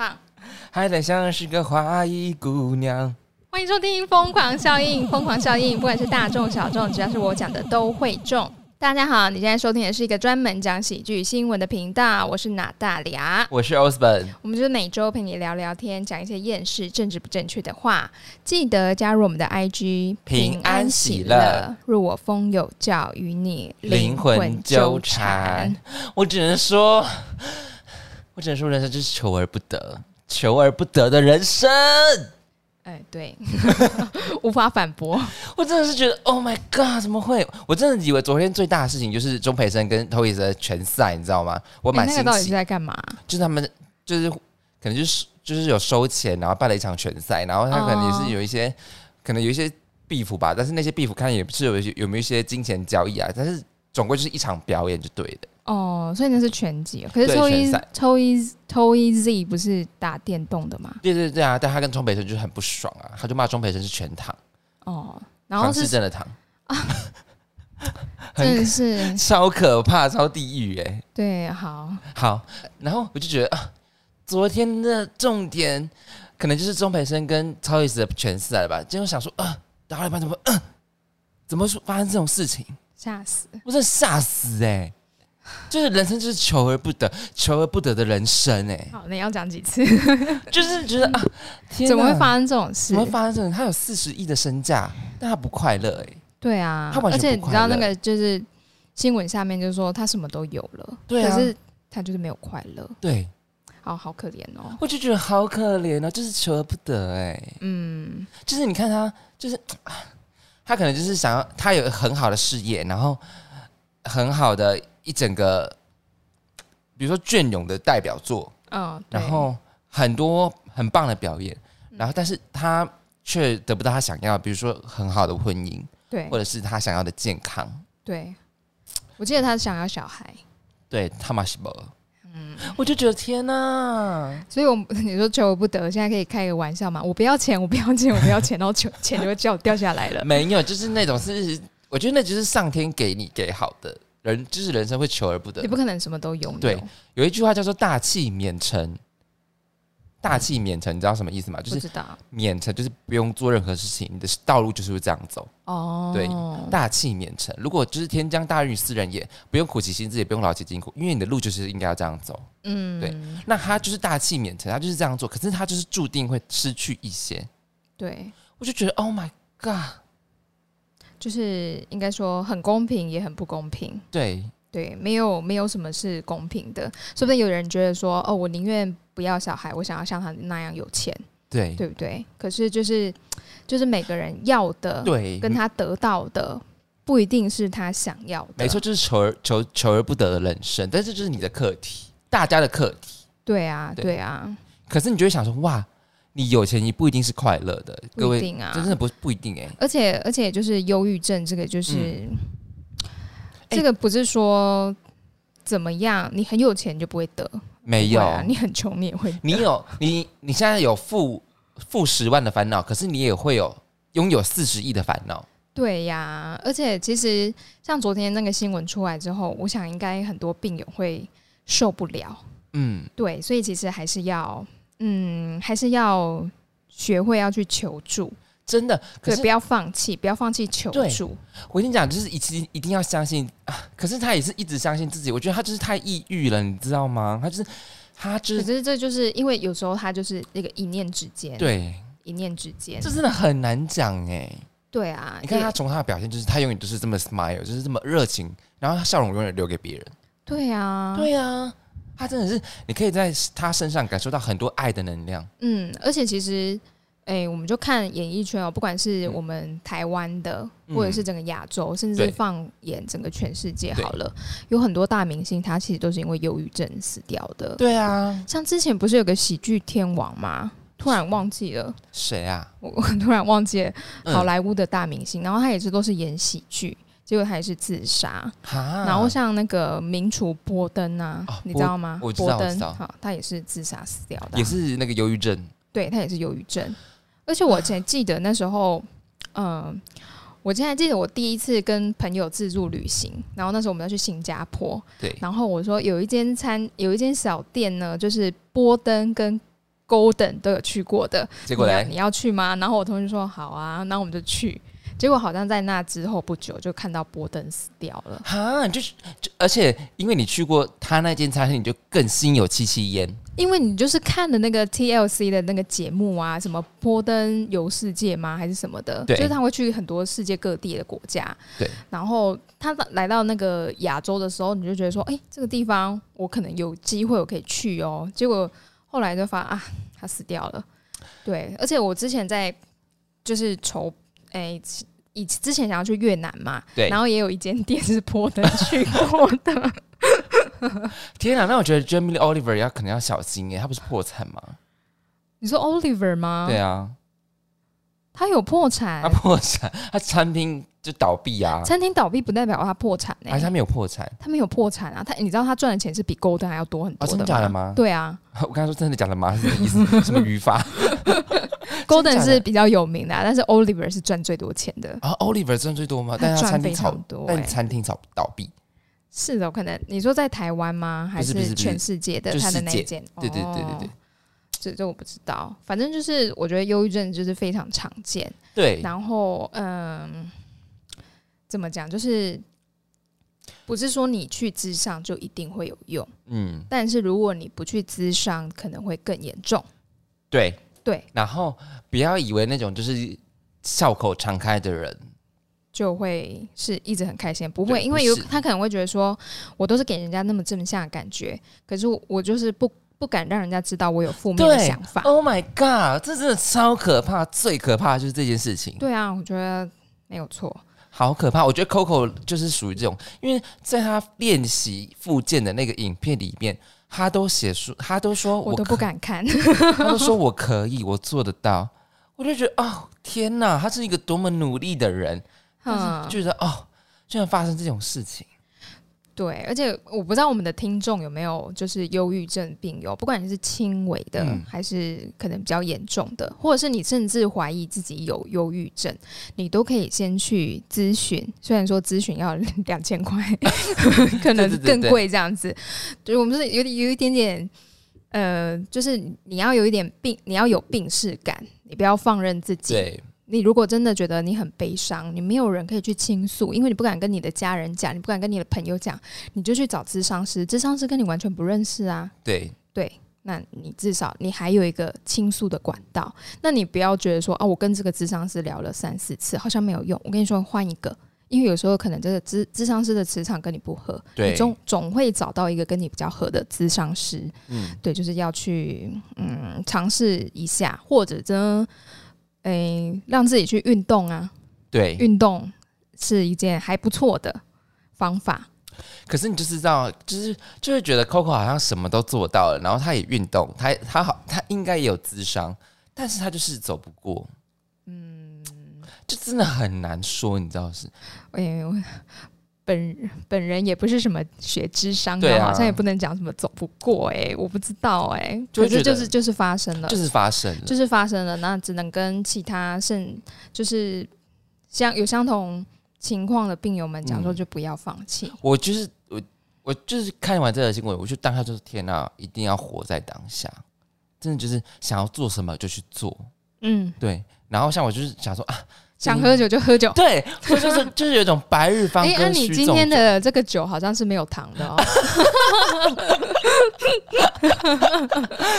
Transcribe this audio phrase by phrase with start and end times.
[0.00, 0.16] 唱。
[0.70, 3.14] 还得像是个花衣姑娘。
[3.50, 8.50] 欢迎收听《疯狂效应》，疯狂效应，不管是大众小众，只要是我讲的都会中。
[8.78, 18.10] 大家好，你现在收听的是一个专门讲喜剧新闻的频道，我是哪大牙，我是 Osborn，我们就是每周陪你聊聊天，讲一些厌世、政治不正确的话。
[18.42, 25.76] 记得加入我们的 IG，平安喜乐，入我风有教，与你灵魂纠缠。
[26.14, 27.04] 我只能说，
[28.34, 31.68] 我只能说，人生就是求而不得，求而不得的人生。
[32.82, 33.36] 哎，对，
[34.42, 35.20] 无法反驳。
[35.54, 37.46] 我真的是觉得，Oh my God，怎么会？
[37.66, 41.60] 我真的以为昨天最大的事情就是钟培生跟 Toys 的全赛，你知道吗？
[41.82, 42.96] 我蛮那个到底是在干嘛？
[43.26, 43.68] 就是他们
[44.06, 44.38] 就是可
[44.84, 48.74] 能就是就是有收钱，然后办了一场拳赛，然后他可能也是有一些
[49.22, 49.70] 可能有一些
[50.08, 55.48] beef 吧，但是那些 beef 看也不是有一些有没有一些金钱交易啊，但是总归就是一场表演就对的。
[55.64, 60.92] 哦，所以那是拳击，可是抽一抽一抽一 Z 不是打电动的吗？
[61.02, 64.34] 对对对啊，但他跟钟培生就很不爽啊，他就骂钟培生是全躺
[64.84, 66.26] 哦，然后是真的躺
[66.66, 66.76] 啊，
[68.34, 71.02] 真的是超可怕、超地狱哎。
[71.14, 72.40] 对，好好，
[72.80, 73.70] 然后我就觉得啊，
[74.26, 75.88] 昨天的重点
[76.36, 78.82] 可能就是钟培生跟超 S 的全赛了吧？
[78.88, 80.60] 结果想说啊，打到一半怎么嗯，
[81.46, 82.66] 怎么说发生这种事情？
[83.02, 83.48] 吓死！
[83.64, 84.92] 我真的吓死哎。
[85.70, 88.88] 就是人生就是求而不得，求而不得的人生哎。
[88.92, 89.82] 好，你要讲几次？
[90.52, 91.22] 就是觉得啊，
[91.88, 92.88] 怎么会发生这种事？
[92.88, 93.50] 怎么会发生这种？
[93.50, 96.16] 他有四十亿的身价，但他不快乐哎。
[96.38, 96.92] 对啊。
[97.02, 98.40] 而且你知道那个就是
[98.94, 101.56] 新闻下面就是说他什么都有了，对啊，可是
[101.90, 102.88] 他就是没有快乐。
[103.00, 103.26] 对，
[103.80, 104.76] 好好可怜哦。
[104.78, 107.52] 我就觉得好可怜哦，就是求而不得哎。
[107.60, 109.58] 嗯，就是你看他，就是
[110.70, 113.18] 他可能就是想要他有很好的事业，然后
[114.04, 114.80] 很好的。
[115.02, 115.66] 一整个，
[116.96, 119.56] 比如说隽永的代表作，嗯，然后
[119.88, 121.56] 很多很棒的表演，
[121.96, 122.88] 然后但是他
[123.24, 127.68] 却得不到他想要，比如说很好的婚姻，对，或者是他想要的健康，
[128.04, 128.32] 对。
[129.16, 130.32] 我记得他想要小孩，
[130.88, 131.88] 对，他妈是不，嗯，
[132.76, 134.32] 我就觉得天呐！
[134.48, 137.02] 所以，我你说求而不得，现在可以开个玩笑嘛？
[137.02, 140.22] 我不要钱，我不要钱，我不要钱，然后钱钱就会掉掉下来了。
[140.26, 143.96] 没有，就是那种是，我觉得那就是上天给你给好的。
[144.22, 146.58] 人就是人生会求而不得，你不可能什么都拥有。
[146.58, 146.78] 对，
[147.14, 148.94] 有一句话叫做“大器免成”，
[150.20, 151.60] 大器免成，你知道什么意思吗？
[151.62, 151.90] 就是
[152.28, 155.48] 免成，就是不用做任何事情，你的道路就是会这样走。
[155.64, 156.28] 哦，对，
[156.70, 157.54] 大器免成。
[157.58, 162.40] 如果就是天将大任于斯人也，不用苦其心志，也不用劳其筋骨，因为你的路就是应该要这样走。
[162.64, 163.16] 嗯，对。
[163.46, 167.46] 那他就是大器免成，他就是这样做，可是他就是注定会失去一些。
[167.96, 169.30] 对，我就觉得 Oh my
[169.60, 170.00] God。
[171.18, 174.00] 就是应该说很公平，也很不公平。
[174.10, 176.90] 对对，没有没有什么是公平的。
[177.14, 181.14] 说不定有人觉得说，哦，我宁愿不要小孩，我想要像他那样有钱。
[181.50, 182.24] 对对不对？
[182.38, 183.12] 可是就是
[183.66, 186.58] 就是每个人要的，对，跟他得到的
[187.04, 188.54] 不一定是他想要的。
[188.56, 190.88] 没错，就是求而求求而不得的人生。
[190.90, 193.26] 但是就是你的课题，大家的课题。
[193.44, 194.56] 对啊，对啊。
[194.88, 195.84] 可是你就会想说，哇。
[196.32, 199.68] 你有钱，你不一定是快乐的，各位啊，真的不不一定哎。
[199.80, 202.22] 而且而且，就是忧郁症这个，就是
[203.68, 204.94] 这个不是说
[205.64, 207.50] 怎么样，你很有钱就不会得，
[207.82, 209.34] 没有，你很穷你也会。
[209.42, 211.42] 你有你你现在有负
[211.88, 213.76] 负十万的烦恼，可是你也会有
[214.12, 215.46] 拥有四十亿的烦恼。
[215.72, 217.52] 对呀，而且其实
[217.82, 221.26] 像昨天那个新闻出来之后，我想应该很多病友会
[221.66, 222.36] 受不了。
[222.72, 224.66] 嗯，对，所以其实还是要。
[225.02, 226.46] 嗯，还是要
[226.86, 228.30] 学会要去求助，
[228.70, 231.36] 真的，对，不要放弃，不要放弃求助。
[231.68, 233.74] 我跟你讲，就是一直一定要相信啊！
[233.96, 237.40] 可是他也是一直相信自己，我觉得他就是太抑郁了，你知道吗？
[237.42, 237.66] 他就是
[238.14, 241.92] 他就是，可是这就是因为有时候他就是那个一念之间，对，
[242.22, 244.48] 一念之间，这真的很难讲哎。
[244.90, 250.06] 对啊，你看他从他的表现，就是他永远都是这么 smile，就是这么热情，然后他笑容永远留给别人。
[250.44, 251.72] 对啊，对啊。
[252.16, 255.42] 他真的是，你可以在他身上感受到很多爱的能量。
[255.60, 256.78] 嗯，而且其实，
[257.26, 264.34] 哎，我们就看演艺圈哦，不管是我们台湾的，或者是整个亚洲，甚至放眼整个全世界好了，
[264.68, 267.76] 有很多大明星，他其实都是因为忧郁症死掉的。
[267.76, 270.72] 对啊，像之前不是有个喜剧天王吗？
[270.98, 272.66] 突然忘记了谁啊？
[272.80, 273.92] 我我突然忘记了
[274.24, 276.96] 好莱坞的大明星，然后他也是都是演喜剧。
[277.22, 282.18] 结果他也是自杀，然后像那个名厨波登啊，你知道吗？
[282.20, 285.56] 我知道，我知道，好，他也是自杀死掉的，也是那个忧郁症。
[285.92, 286.92] 对他也是忧郁症，
[287.50, 289.02] 而且我前记得那时候，
[289.54, 290.00] 嗯，
[290.62, 299.60] 我现在记得我第一次跟朋友自助旅行，然后那时候我们要去新加坡，对，然后我说有一间餐，有一间小店呢，就是波登跟
[300.06, 301.48] Golden 都有去过的。
[301.66, 302.04] 结果呢？
[302.04, 302.76] 你要去吗？
[302.76, 304.80] 然后我同学说好啊，那我们就去。
[305.20, 308.40] 结果好像在那之后不久就看到波登死掉了。
[308.42, 309.12] 哈，就是，
[309.58, 313.28] 而且因为你去过他那间餐厅，你就更心有戚戚焉。
[313.56, 318.56] 因为你就是看的那个 TLC 的那个节目啊，什么波登游世界吗？
[318.56, 319.22] 还是什么的？
[319.26, 321.54] 就是他会去很多世界各地的国家。
[321.78, 321.86] 对。
[322.08, 328.26] 然后他来到那个亚洲的时候，你就觉得说，哎，这个地方我可能有机会我可以去哦。
[328.34, 328.70] 结果
[329.06, 329.84] 后来就发啊，
[330.18, 330.82] 他死掉了。
[331.44, 332.74] 对，而且我之前在
[333.44, 334.10] 就是筹
[334.52, 334.80] 哎。
[335.40, 339.92] 以之前想要去越南嘛，对，然后也有一间店是坡登去过的。
[341.38, 344.62] 天哪，那我觉得 Jamie Oliver 要可能要小心耶，他不是破产吗？
[345.60, 346.66] 你说 Oliver 吗？
[346.68, 347.08] 对啊，
[348.32, 351.82] 他有破产，他破产，他餐厅就倒闭啊。
[351.84, 354.30] 餐厅倒闭不代表他破产哎，还是他没有破产？
[354.38, 357.92] 他没有破产啊，他你知道他赚的钱是比 Golden 还要多很多的，真的假的吗？
[357.96, 359.56] 对啊， 我刚才说真的假的吗？
[359.56, 360.20] 什么意思？
[360.22, 360.84] 什么语法
[362.10, 365.32] ？Golden 是比较有名的，但是 Oliver 是赚最多钱的啊。
[365.40, 366.36] Oliver 赚最多吗？
[366.40, 368.68] 但他餐厅炒多，但餐厅炒倒闭。
[369.32, 371.30] 是的，可能你说在台湾吗？
[371.32, 373.24] 还是全世界的他的那间？
[373.40, 374.10] 对对对对对，
[374.80, 375.74] 这这我不知道。
[375.84, 378.52] 反正就是我觉得忧郁症就是非常常见。
[378.74, 380.50] 对，然后嗯，
[381.68, 382.10] 怎么讲？
[382.10, 382.60] 就是
[383.86, 386.26] 不是说你去咨商就一定会有用？
[386.46, 389.84] 嗯，但是如果你不去咨商，可能会更严重。
[390.48, 390.74] 对。
[391.02, 391.76] 对，然后
[392.10, 393.38] 不要以为那种就是
[393.82, 395.16] 笑口常开的人
[395.92, 399.36] 就会是一直很开心，不会，因为有他可能会觉得说，
[399.76, 405.22] 我都是给人家那么正向的感觉，可是我就是不不敢让人家知道我有负面的想法。
[405.22, 408.96] Oh my god，这真的超可怕，最可怕的就是这件事情。
[408.98, 409.88] 对啊，我觉得
[410.26, 410.74] 没有错，
[411.10, 411.64] 好可怕。
[411.64, 416.78] 我觉得 Coco 就是属于这种，因为在他练习复健的那个影片里面。
[417.10, 419.44] 他都写书，他都说，我都不敢看。
[419.98, 421.88] 他都说我可以，我做得到。
[422.36, 425.42] 我就觉得，哦，天哪，他是一个多么努力的人，
[425.84, 426.86] 但是觉得，哦，
[427.26, 428.46] 居然发生这种事情。
[429.34, 439.14] 对，而且我不知道我们的听众有没有就是忧郁症病友，不管你是轻微的还是可能比较严重的，或者是你甚至怀疑自己有忧郁症，
[439.56, 441.42] 你都可以先去咨询。
[441.60, 442.54] 虽然说咨询要
[442.84, 443.42] 两千块
[444.42, 445.74] 可能更贵这样子。
[446.22, 447.70] 就是我们是有点有一点点，
[448.30, 452.94] 呃，就是你要有一点病，你要有病视感，你不要放任自己。
[453.50, 459.18] 你如果真的觉得你很悲伤，你没有人可以去倾诉，因为你不敢跟你的家人讲，你不敢跟你的朋友讲，
[459.54, 460.64] 你就去找咨商师。
[460.64, 462.30] 咨商师跟你完全不认识啊。
[462.44, 463.10] 对对，
[463.42, 466.32] 那你至少你还有一个倾诉的管道。
[466.62, 470.20] 那你不要觉得说啊，我跟这个咨商师聊了三四次，好像没有用。
[470.22, 471.16] 我跟你说，换一个，
[471.48, 477.42] 因为有时候可能这个咨咨商师的磁场跟你不合，你，总总会找到一个跟你比较合的咨商师。
[477.66, 481.84] 嗯，对，就是要去嗯尝试一下，或者真。
[482.62, 484.50] 诶，让自己去运动啊！
[484.90, 485.72] 对，运动
[486.18, 487.60] 是一件还不错的
[488.12, 488.66] 方法。
[489.26, 495.74] 可是你就是知道，就是就会觉得 Coco 好像什么都做到了，然后他也运动，他他好，他应该也有智商，
[496.12, 497.48] 但是他就是走不过。
[498.04, 498.62] 嗯，
[499.26, 501.08] 就真的很难说，你知道是？
[502.84, 513.40] 本本人也不是什么学智商的，好像也不能讲什么走不过哎，我不知道哎，就是就是就是发生了，就是发生了，就是发生了，那只能跟其他甚
[513.72, 514.28] 就是
[514.88, 515.84] 相有相同
[516.18, 518.52] 情况的病友们讲说，就不要放弃。
[518.60, 519.40] 我就是我
[519.82, 523.72] 我就是看完这个新闻，我就当下就是天哪，一定要活在当下，
[524.40, 526.36] 真的就是想要做什么就去做，
[526.80, 527.44] 嗯，对。
[527.68, 528.74] 然后像我就是想说啊。
[529.20, 532.26] 想喝酒就喝酒，对，就是就是有一种白日方。
[532.26, 534.96] 哎，那你今天的这个酒好像是没有糖的哦，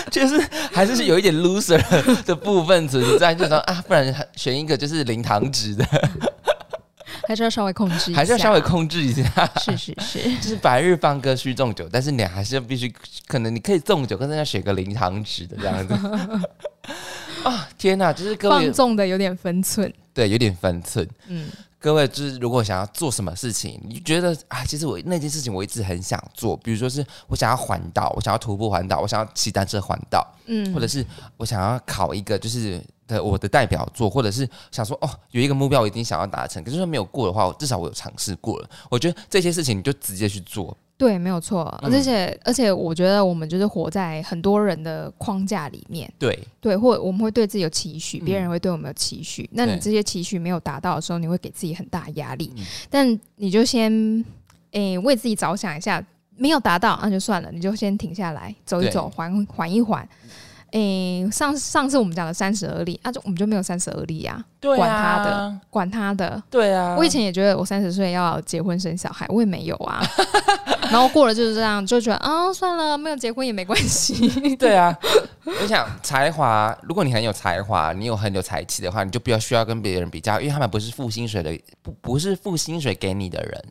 [0.09, 1.79] 就是还是有一点 loser
[2.23, 5.85] 的部分存在，就说啊，不然选一个就是零糖值的，
[7.27, 9.23] 还是要稍微控制一下，还是要稍微控制一下。
[9.63, 12.91] 是是是， 就是白日放歌需纵酒，但是你还是要必须，
[13.27, 15.93] 可能你可以纵酒，可是要选个零糖值的这样子。
[17.43, 19.93] 啊，天哪，就是各位放纵的有点分寸。
[20.13, 21.07] 对，有点分寸。
[21.27, 21.49] 嗯，
[21.79, 31.05] 各位就是如果想要做什么事情，你觉得啊，其实我那件事情我一直很想做，比如说是我想要环岛，我想要徒步环岛，我想要骑单车环岛，嗯，或者是
[31.37, 38.69] 我想要考一个就是的我的代表作，或者是想说哦，有一个目标我一定想要达成，可是说没有过的话，至少我有尝试过了。
[38.89, 40.77] 我觉得这些事情你就直接去做。
[41.01, 46.07] 对，没有错，而且而且，我觉得我们就是活在很多人的框架里面。
[46.19, 49.49] 对对，或我们会对自己有期许，别人会对我们有期许。
[49.53, 52.53] 那你这些期许没有达到的时候，你会给自己很大压力。
[52.87, 53.91] 但你就先
[54.73, 56.05] 诶为自己着想一下，
[56.37, 60.07] 没有达到那就算了，你就先停下来走一走，缓缓一缓。
[60.71, 64.43] 诶，上上次我们讲的三十而立，啊，就我们就没有三十而立呀。
[64.59, 66.43] 对啊，管他的，管他的。
[66.49, 70.01] 对啊，我以前也觉得我三十岁要结婚生小孩，我也没有啊。
[70.91, 74.29] 然后过了就是这样，就觉得啊，算了，没有结婚也没关系。
[74.55, 74.97] 对啊，
[75.45, 83.63] 我想才华，如果你很有才华，你有很有才气的话，你就不要需要跟别人比较，因为他们不是付薪水的，不不是付薪水给你的人。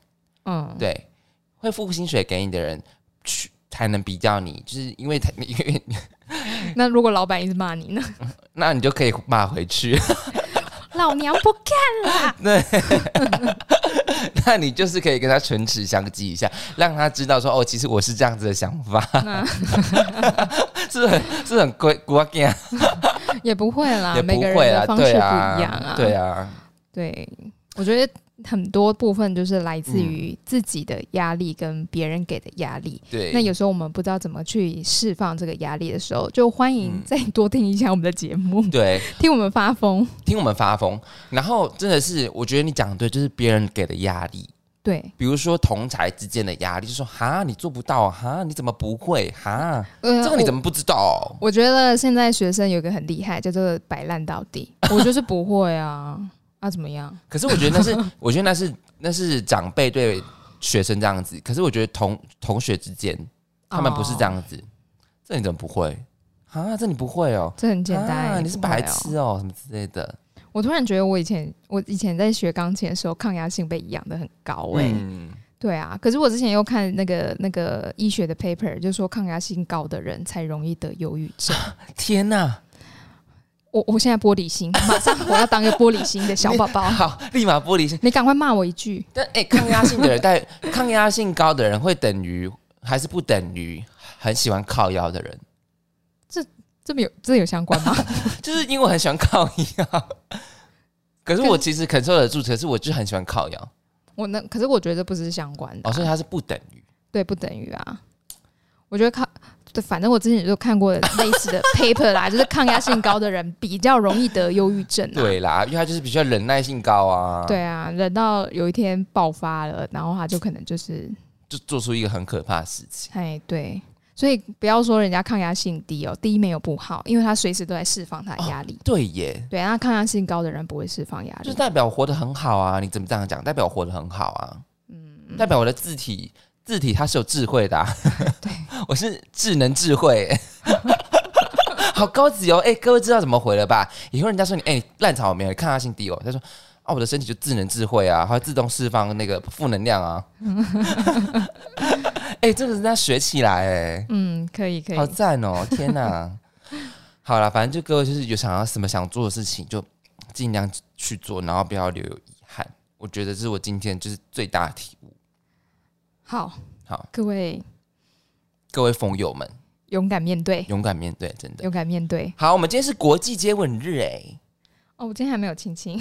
[0.46, 1.08] 嗯，对，
[1.56, 2.82] 会付薪水给你的人
[3.24, 3.50] 去。
[3.80, 5.82] 才能比较你，就是因为他， 因为
[6.76, 8.02] 那如果老板一直骂你呢？
[8.52, 9.98] 那你就可以骂回去。
[10.92, 11.72] 老娘不干
[12.04, 12.34] 了。
[12.42, 12.62] 对，
[14.44, 19.00] 那你就是可以跟他唇齿相记一下，让他知道说哦，其实我是这样子的想法。
[20.90, 22.54] 是很是很贵，古干
[23.42, 25.94] 也不会啦，也不会啦，方式不一样啊。
[25.96, 26.46] 对啊，
[26.92, 27.26] 对，
[27.76, 28.12] 我觉得。
[28.44, 33.00] 很多部分就是来自于自己的压力跟别人给的压力。
[33.10, 38.62] 对，那有时候我们不知道怎么去释放这个压力的时候，就欢迎再多听一下我们的节目。
[38.70, 41.00] 对，听我们发疯，听我们发疯。
[41.30, 44.48] 然后真的是，我觉得你讲的对，就是别人给的压力。
[44.82, 49.84] 对，比如说同才之间的压力，就说哈，你做不到哈，你怎么不会哈？
[50.00, 51.36] 这个你怎么不知道？
[51.38, 54.72] 我觉得现在学生有一个很厉害，叫做摆烂到底。
[54.90, 56.18] 我就是不会啊。
[56.60, 57.14] 啊，怎么样？
[57.28, 60.22] 可是我觉得那是， 我觉得那是那是长辈对
[60.60, 61.40] 学生这样子。
[61.40, 63.18] 可是我觉得同同学之间，
[63.68, 64.62] 他们不是这样子。
[65.24, 65.96] 这你怎么不会
[66.52, 66.76] 啊？
[66.76, 67.52] 这你不会哦？
[67.56, 70.14] 这很简单，你是白痴哦，什么之类的。
[70.52, 74.92] 我突然觉得，我以前我以前在学钢琴的时候，抗压性被养的很高哎。
[75.58, 81.56] 对啊，可是我之前又看那个那个医学的 paper，就说抗压性高的人才容易得忧郁症。
[81.96, 82.60] 天哪！
[83.72, 86.82] 我我现在玻璃心，马上我要当个玻璃心的小宝宝。
[86.90, 87.98] 好，立马玻璃心。
[88.02, 89.04] 你赶快骂我一句。
[89.12, 92.50] 但哎，抗压性的人， 但抗压性高的人会等于
[92.82, 93.82] 还是不等于
[94.18, 95.38] 很喜欢靠腰的人？
[96.28, 96.44] 这
[96.84, 97.94] 这么有这有相关吗？
[98.42, 100.08] 就是因为我很喜欢靠腰，
[101.22, 103.72] 可是我其实承受得住，可是我就很喜欢靠腰。
[104.16, 106.82] 我那可是我觉得这不是相关的，哦，所以它是不等于。
[107.12, 108.00] 对，不等于啊。
[108.88, 109.24] 我觉得靠。
[109.72, 115.10] 对，反正我之前就看过类似的 paper 啦，就是抗压性高的人比较容易得忧郁症。
[115.12, 117.44] 对啦，因为他就是比较忍耐性高啊。
[117.46, 121.10] 对啊，忍到有一天爆发了，然后他就可能就是
[121.48, 123.12] 就做出一个很可怕的事情。
[123.14, 123.80] 哎，对，
[124.14, 128.78] 所以不要说人家抗压性低哦，低没有不好，因为他随时都在释放他的压力。
[128.84, 132.80] 对耶，对，那抗压性高的人不会释放压力，就代表活得很好啊？
[132.80, 133.42] 你怎么这样讲？
[133.42, 134.56] 代表活得很好啊？
[134.88, 136.32] 嗯，代表我的字体。
[136.62, 137.84] 字体它是有智慧的，
[138.40, 138.52] 对
[138.88, 140.28] 我是智能智慧，
[141.94, 142.58] 好高级哦！
[142.64, 143.88] 哎，各位知道怎么回了吧？
[144.10, 146.40] 以后人家说你哎烂草莓，抗压性低哦，他说
[146.82, 150.24] 啊我的身体就智能智慧啊，会自动释放那个负能量啊。
[152.40, 155.66] 哎，这个人家学起来哎，嗯，可以可以，好赞哦！
[155.70, 156.30] 天哪，
[157.22, 159.84] 好了，反正就各位就是有想要什么想做的事情，就
[160.32, 162.66] 尽量去做，然后不要留有遗憾。
[162.96, 165.12] 我觉得这是我今天就是最大的体悟。
[166.22, 166.50] 好
[166.86, 167.62] 好，各位
[168.72, 169.48] 各位风友们，
[169.88, 172.32] 勇敢面对，勇敢面对，真的勇敢面对。
[172.36, 174.22] 好，我们今天是国际接吻日，哎，
[174.96, 175.98] 哦，我今天还没有亲亲，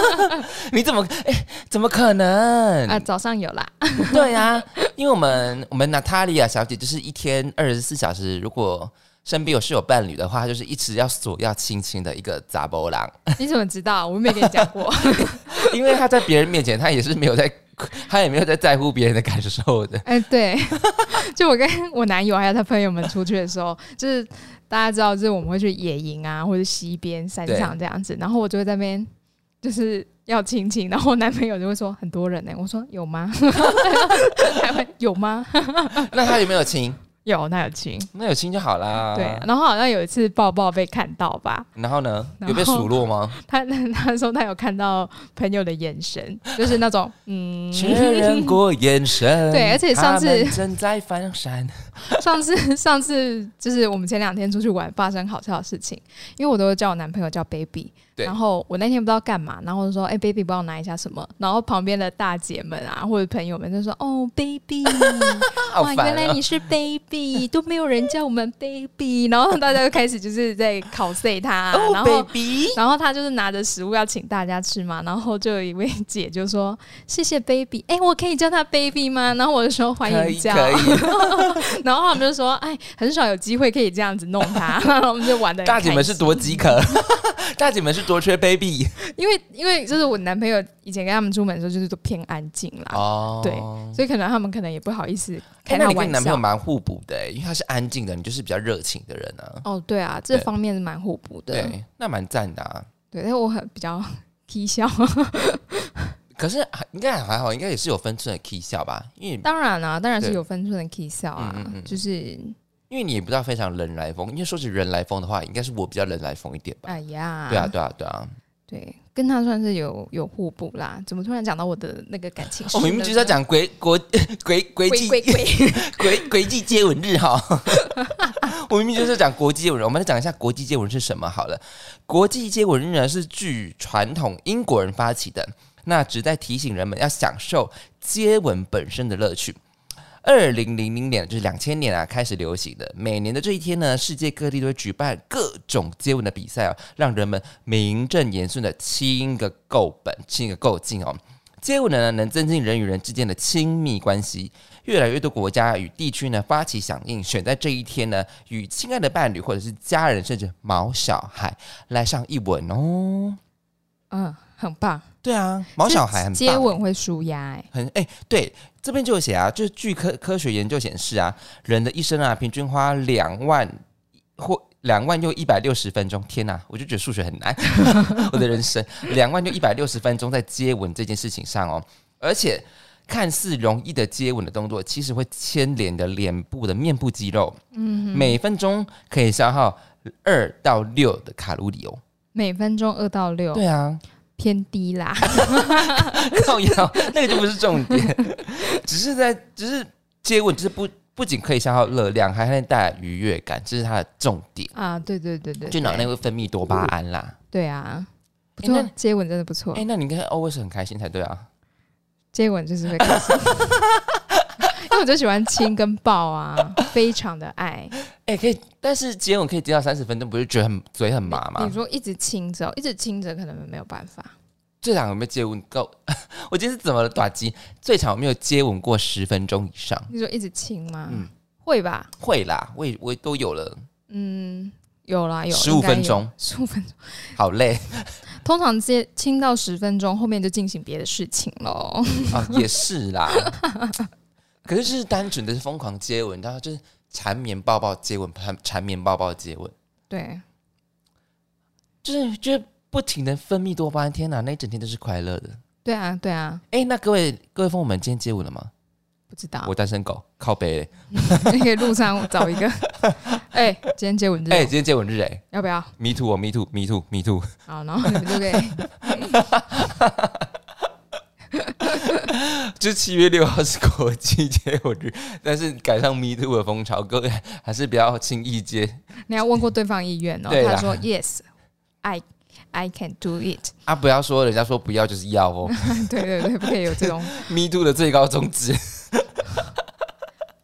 [0.70, 2.98] 你怎么，哎，怎么可能啊？
[2.98, 3.66] 早上有啦，
[4.12, 4.62] 对呀，
[4.96, 8.90] 因为我们我们娜塔莉亚小姐就是一天二十四小时，如果
[9.24, 13.10] 身边有是有伴侣的话，她就是一直要索要亲亲的一个杂波郎。
[13.38, 14.06] 你怎么知道？
[14.06, 14.92] 我没跟你讲过，
[15.72, 17.50] 因为她在别人面前，她也是没有在。
[18.08, 19.98] 他也没有在在乎别人的感受的。
[20.04, 20.56] 哎，对，
[21.34, 24.24] 就我跟我男友还有他朋友们出去的时候，就是
[24.68, 29.06] 大家知道，就是我们会去野营啊，或者溪边、山上这样子，然后我就会在那边
[29.60, 33.30] 就是要亲亲，然后我男朋友就会说很多人呢，我说有吗？
[34.62, 35.44] 他会有吗？
[36.12, 36.94] 那他有没有亲？
[37.24, 39.14] 有，那有亲，那有亲就好啦。
[39.16, 41.64] 对，然后好像有一次抱抱被看到吧？
[41.74, 42.24] 然后呢？
[42.46, 43.30] 有被数落吗？
[43.48, 43.64] 他
[43.94, 49.50] 他说他有看到朋友的眼神，就是那种嗯，确认过眼神。
[49.52, 51.66] 对，而且上次正在翻山。
[52.20, 55.98] 上次上次就是我们前两天出去玩发生好笑的事情，
[56.36, 57.90] 因为我都叫我男朋友叫 baby。
[58.16, 64.84] 然后我那天不知道干嘛，然后就说：“哎，baby，帮我拿一下什么？”然后旁边的大姐们啊，或者朋友们就说：“哦，baby，
[65.80, 76.78] 哇，原来你是 baby，都没有人叫我们 baby。”然后大家就开始就是在考 C 他， 然后 baby，然后他就是拿着食物要请大家吃嘛，然后就有一位姐就说
[77.08, 80.54] ：“谢谢 baby，哎，我可以叫他 baby 吗？”然后我就说：“欢迎叫。”
[81.84, 86.80] 然后他们就说：“哎，很少有机会可以这样子弄他。”然后我们就玩的大姐们是多饥渴。
[87.58, 88.86] 大姐们是多缺 baby，
[89.16, 92.92] 因为因为就是我男朋友以前跟他们出门的时候，就是都偏安静啦。
[92.94, 93.52] 哦，对，
[93.94, 99.60] 所以可能他们可能也不好意思开那你跟你男朋友蛮互补的，因为他是安静的，你就是比较热情的人啊。
[99.64, 101.54] 哦，对啊，这方面是蛮互补的。
[101.54, 102.84] 对，那蛮赞的啊。
[103.10, 104.02] 对，但是我很比较
[104.46, 104.88] k 笑。
[106.36, 106.58] 可是
[106.90, 109.00] 应该还好，应该也是有分寸的 k 笑吧？
[109.14, 112.36] 因为当然啊，当然是有分寸的 k 笑啊，就是
[112.94, 114.30] 因为你也不知道非常人来疯。
[114.30, 116.88] 因为说起人来疯的话，应该是我比较人来疯一点吧？
[116.92, 118.28] 哎呀，对啊，对啊，对啊，
[118.68, 121.02] 对，跟他算是有有互补啦。
[121.04, 122.64] 怎么突然讲到我的那个感情？
[122.72, 123.98] 我明明就是要讲国国
[124.44, 127.36] 国国际国国际接吻日哈。
[128.70, 131.60] 我明明就是讲国际接吻日，我们来讲一下国际接吻是什么好了。
[132.06, 135.44] 国际接吻日呢是据传统英国人发起的。
[135.86, 137.70] 那旨在提醒人们要享受
[138.00, 139.54] 接吻本身的乐趣。
[140.26, 142.90] 二零零零年就是两千年啊，开始流行的。
[142.96, 151.14] 每年的这一天呢，世界各地都会举办各种接吻的比赛哦，让人们名正言顺的亲个够本，亲个够劲哦。
[151.60, 154.50] 接吻呢，能增进人与人之间的亲密关系。
[154.84, 161.54] 越来越多国家与地区呢，发起响应，选在这一天呢，与亲爱的伴侣或者是家人，甚至毛小孩
[161.88, 163.36] 来上一吻哦。
[164.08, 164.34] 嗯。
[164.56, 171.34] 很棒，对啊，毛小孩很接吻会舒压，哎，很哎，对，这边就有写啊，就是据科科学研究显示啊，
[171.64, 173.68] 人的一生啊，平均花两万
[174.36, 177.54] 或两万又一百六十分钟，天哪，我就觉得数学很难，
[178.32, 178.84] 我的人生。
[179.10, 181.82] 两万就一百六十分钟在接吻这件事情上哦，
[182.18, 182.62] 而且
[183.06, 189.76] 看似容易的接吻的动作，其实会牵连的脸部的面部肌肉，嗯，每分钟可以消耗
[190.22, 191.98] 二到六的卡路里哦，
[192.32, 193.98] 每分钟二到六，对啊。
[194.36, 195.14] 偏低啦，
[196.46, 198.16] 靠腰那个就不是重点，
[198.84, 199.86] 只是在只是
[200.22, 204.98] 接吻，就是不不仅可以消耗热量，还能带来愉悦感，这是它的重点啊！
[204.98, 207.34] 对对对对，就脑内会分泌多巴胺啦。
[207.50, 208.04] 对啊，
[208.56, 209.72] 不错，接吻真的不错。
[209.74, 211.38] 哎，那你应该 always 很开心才对啊。
[212.32, 213.36] 接吻就是会开心，
[215.00, 216.56] 我就喜欢亲跟抱啊，
[216.92, 217.88] 非常的爱。
[218.26, 221.64] 哎，可以，但是接吻可以接到三十分钟，不是觉得很嘴很麻吗？
[221.66, 224.24] 你说一直亲着，一直亲着，可能没有办法。
[224.80, 225.90] 最长有没有接吻够？
[226.50, 227.08] 我今天是怎么了？
[227.08, 230.00] 短机最长有没有接吻过十分钟以上？
[230.10, 231.08] 你说一直亲吗？
[231.10, 231.26] 嗯，
[231.58, 232.06] 会吧？
[232.18, 233.76] 会啦，我我都有了。
[234.08, 234.70] 嗯，
[235.06, 236.92] 有啦，有十五分钟，十五分钟，
[237.36, 237.78] 好累。
[238.44, 242.04] 通常接亲到十分钟，后面就进行别的事情喽。
[242.34, 243.30] 啊，也是啦。
[244.64, 249.70] 可是就是单纯的是疯狂接吻，然后就是缠绵抱抱接吻，缠缠绵抱抱接吻。
[250.08, 250.40] 对，
[252.02, 255.50] 就是就是不停的分泌多巴胺，天哪，那一整天都是快乐的。
[255.82, 256.60] 对啊，对啊。
[256.70, 258.70] 哎，那各位各位朋友们，今天接吻了吗？
[259.28, 259.64] 不知道。
[259.66, 261.26] 我单身狗靠背，你
[261.60, 262.70] 可以路上找一个。
[263.50, 264.50] 哎，今天接吻日。
[264.50, 267.42] 哎，今天接吻日，哎，要不要？Me too，我 Me too，Me too，Me too。
[267.66, 268.52] 好，然后你们就可以。
[272.78, 275.12] 就七月六号是国际接吻日，
[275.42, 278.98] 但是赶上 Me too 的风潮，各位还是不要轻易接。
[279.26, 282.20] 你要问过对方意愿哦，他说 Yes，I
[282.70, 283.70] I can do it。
[283.84, 285.70] 啊，不要说人家说不要就是要哦。
[286.10, 288.74] 对对对，不可以有这种 Me too 的最高宗旨。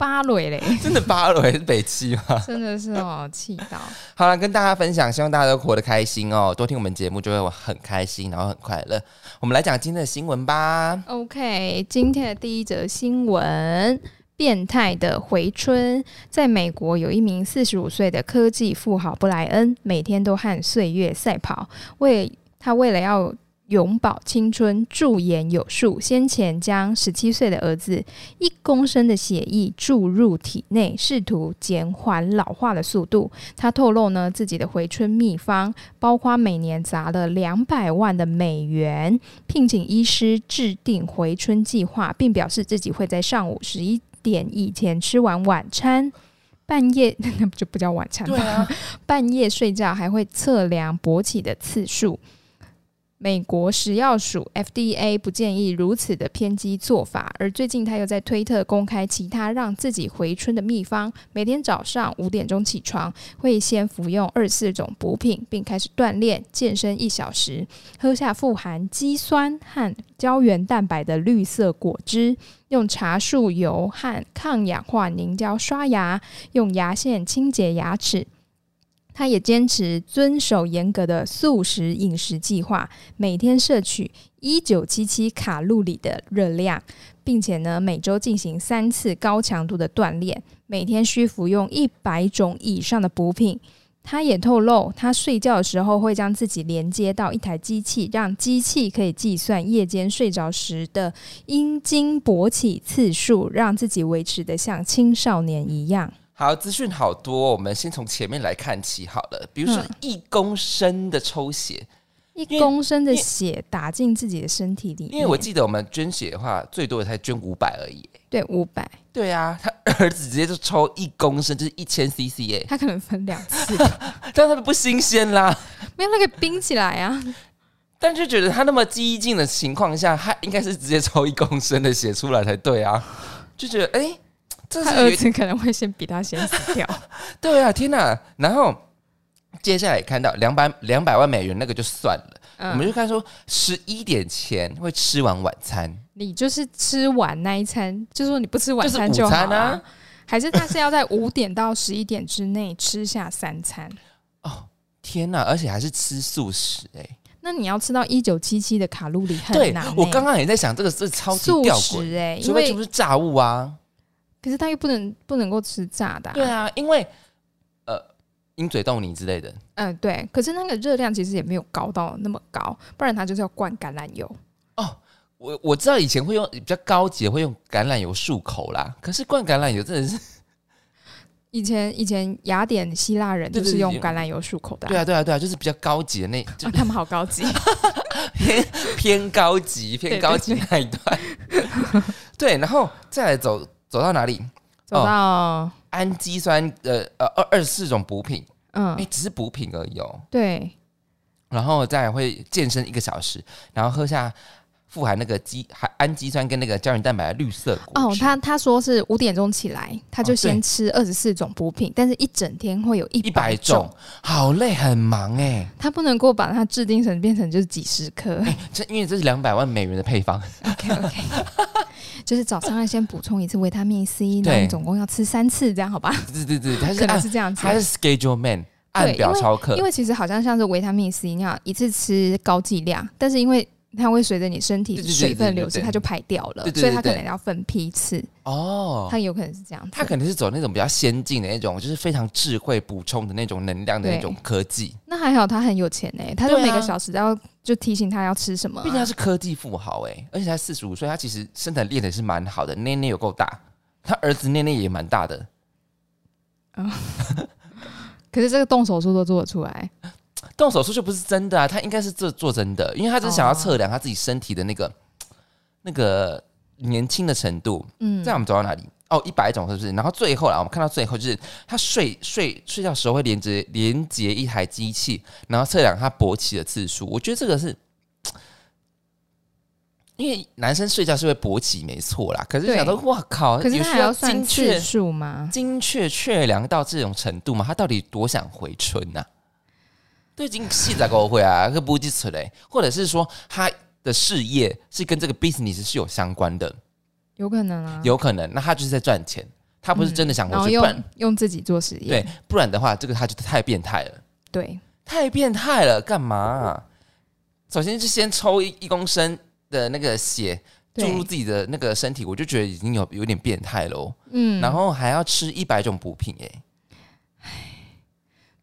[0.01, 2.23] 芭蕾嘞， 真的芭蕾是北七吗？
[2.47, 3.77] 真的是哦，气到。
[4.15, 8.99] 好了，跟大家分享，希望大家都活得开心哦，多听我们节目就会很开心，然后很快乐。
[9.39, 11.03] 我们来讲今天的新闻吧。
[11.05, 14.01] OK，今天的第一则新闻：
[14.35, 16.03] 变态的回春。
[16.31, 23.31] 在美国，有一名四十五岁的科技富豪布莱恩，每天都和岁月赛跑，为他为了要。
[23.71, 25.97] 永葆青春，驻颜有术。
[25.99, 28.03] 先前将十七岁的儿子
[28.37, 33.31] 一公升的血液注入体内，试图减缓老化的速度。
[33.55, 46.11] 他透露呢，自己的回春秘方包括每年砸了两百万的美元，聘请医师制定回春计划，并表示自己会在上午十一点以前吃完晚餐，
[46.65, 48.67] 半夜那不就不叫晚餐吗？
[49.05, 52.19] 半夜睡觉还会测量勃起的次数。
[53.23, 61.13] 美国食药署 FDA 不建议如此的偏激做法，而最近他又在推特公开其他让自己回春的秘方。
[61.31, 67.67] 每天早上五点钟起床，会先服用二四种补品，并开始锻炼健身一小时，
[67.99, 72.35] 喝下富含肌酸和胶原蛋白的绿色果汁，
[72.69, 76.19] 用茶树油和抗氧化凝胶刷牙，
[76.53, 78.25] 用牙线清洁牙齿。
[79.21, 86.81] 他也坚持遵守严格的素食饮食计划，每天摄取一九七七卡路里的热量，
[87.23, 93.59] 并且呢每周进行三次高强度的锻炼，每天需服用一百种以上的补品，
[94.01, 101.13] 他也透露，他睡觉的时候会将自己连接到一台机器，让机器可以计算夜间睡着时的
[101.45, 106.11] 阴茎勃起次数，让自己维持的像青少年一样。
[106.41, 109.47] 好，资讯好多，我们先从前面来看起好了。
[109.53, 111.85] 比如说一公升的抽血，
[112.33, 118.09] 一公升的血打进自己的身体里，因为我记得我们捐血的话，最多也才捐五百而已。
[118.27, 118.89] 对，五百。
[119.13, 122.65] 对啊，他儿子直接就抽一公升，就是一千 CC 耶。
[122.67, 123.77] 他可能分两次，
[124.33, 125.55] 但他不新鲜啦，
[125.95, 127.23] 没有那个冰起来啊。
[127.99, 133.03] 但就觉得他那么激进的情况下，他应该是直接抽一公升的血出来才对啊。
[133.55, 134.17] 就觉得哎，
[134.71, 136.87] 他儿子可能会先比他先死掉。
[137.41, 138.17] 对啊，天哪！
[138.37, 138.75] 然后
[139.61, 142.37] 接下来看到两百两百万美元那个就算了。
[142.71, 149.81] 我们就看说十一点前会吃完晚餐，你就是吃完那一餐，就说你不吃晚餐就好啊？
[150.27, 153.89] 还是他是要在五点到十一点之内吃下三餐？
[154.43, 154.65] 哦，
[155.01, 155.41] 天哪！
[155.41, 157.03] 而且还是吃素食哎，
[157.41, 159.91] 那你要吃到一九七七的卡路里很难。
[159.95, 163.73] 我刚刚也在想，这个是超级吊诡哎，因为就是炸物啊。
[164.41, 167.05] 可是他又不能不能够吃炸的，对啊，因为
[167.85, 168.01] 呃。
[168.55, 170.27] 鹰嘴豆泥之类的，嗯，对。
[170.31, 174.29] 可是那个热量其实也没有高到那么高，不然它就是要灌橄榄油。
[174.75, 174.95] 哦，
[175.37, 180.19] 我我知道以前会用比较高级会用橄榄油漱口啦，可是灌橄榄油真的是
[181.49, 184.87] 以前以前雅典希腊人就是用橄榄油漱口的。
[184.89, 187.43] 对啊，对啊，对啊，就是比较高级的那，他们好高级，
[188.35, 188.63] 偏
[188.97, 191.19] 偏高级偏高级那一段。
[192.37, 194.41] 对， 然后再来走走到哪里？
[194.85, 198.45] 走到氨基酸的呃二二十四种补品。
[198.71, 200.21] 嗯，哎，只是补品而已哦。
[200.29, 200.71] 对，
[201.49, 204.33] 然后再会健身一个小时，然后喝下
[204.91, 213.89] 富含那个基含氨基酸跟那个胶原蛋白的绿色果哦，他他说是五点钟起来，他就先吃二十四种补品，但是一整天会有一百种，
[214.21, 215.65] 好累，很忙哎。
[215.79, 220.37] 他不能够把它制定成变成就是几十颗，这因为这是两百万美元的配方。
[220.65, 221.21] OK OK，
[222.25, 226.13] 就是早上要先补充一次维他命 C，然后总共要吃三次，这样好吧？
[226.33, 228.65] 对对对，他可能是这样子，他是 Schedule Man。
[228.93, 233.65] 按表超课，因为其实好像像是维他命 C 那样，一次吃高剂量，但是因为
[233.97, 238.23] 它会随着你身体水分流失，它就排掉了，所以它可能要分批次。
[238.43, 244.95] 哦，它有可能是这样，它可能是走那种比较先进的那种，就是非常智慧补充的那种能量的那种科技。
[245.05, 248.81] 那还好，他很有钱呢，他就每个小时都要就提醒他要吃什么。
[248.81, 253.59] 毕竟他是科技富豪哎，而且才四十五岁，他其实身材练的是蛮好的，内内有够大，
[254.01, 255.45] 他儿子内内也蛮大的。
[256.71, 256.91] 啊。
[258.31, 259.89] 可是这个动手术都做得出来，
[260.57, 261.67] 动手术就不是真的啊！
[261.67, 264.91] 他应该是做做真的，因为他只是想要测量他自己身体的那个
[265.83, 266.43] 那个
[266.77, 267.85] 年轻的程度。
[267.99, 268.83] 嗯，这样我们走到哪里？
[269.09, 269.91] 哦，一百种是不是？
[269.91, 277.05] 然后最后啊，我们看到最后就是他睡睡睡觉时候会连接连接一台机器，然后测量他勃起的次数。
[277.07, 277.75] 我觉得这个是。
[280.17, 282.45] 因为男生睡觉是会勃起，没错啦。
[282.47, 283.57] 可是想到，哇靠！
[283.57, 285.49] 可是他还要算次数吗？
[285.51, 287.65] 精确确量到这种程度吗？
[287.67, 289.25] 他到底多想回春呐？
[290.41, 292.51] 都已经细在沟会啊，可不计出来。
[292.67, 293.69] 或者是说，他
[294.03, 296.73] 的事业是跟这个 business 是有相关的，
[297.35, 298.51] 有可能啊，有可能。
[298.53, 299.47] 那他就是在赚钱，
[299.81, 302.23] 他不是真的想回去，用用自己做实验。
[302.23, 304.11] 对，不然的话，这个他就太变态了。
[304.51, 306.83] 对，太变态了，干嘛？
[307.71, 309.37] 首先是先抽一一公升。
[309.71, 310.61] 的那个血
[310.95, 314.13] 注入自己的那个身体，我就觉得已经有有点变态喽。
[314.31, 316.61] 嗯，然后还要吃一百种补品，哎，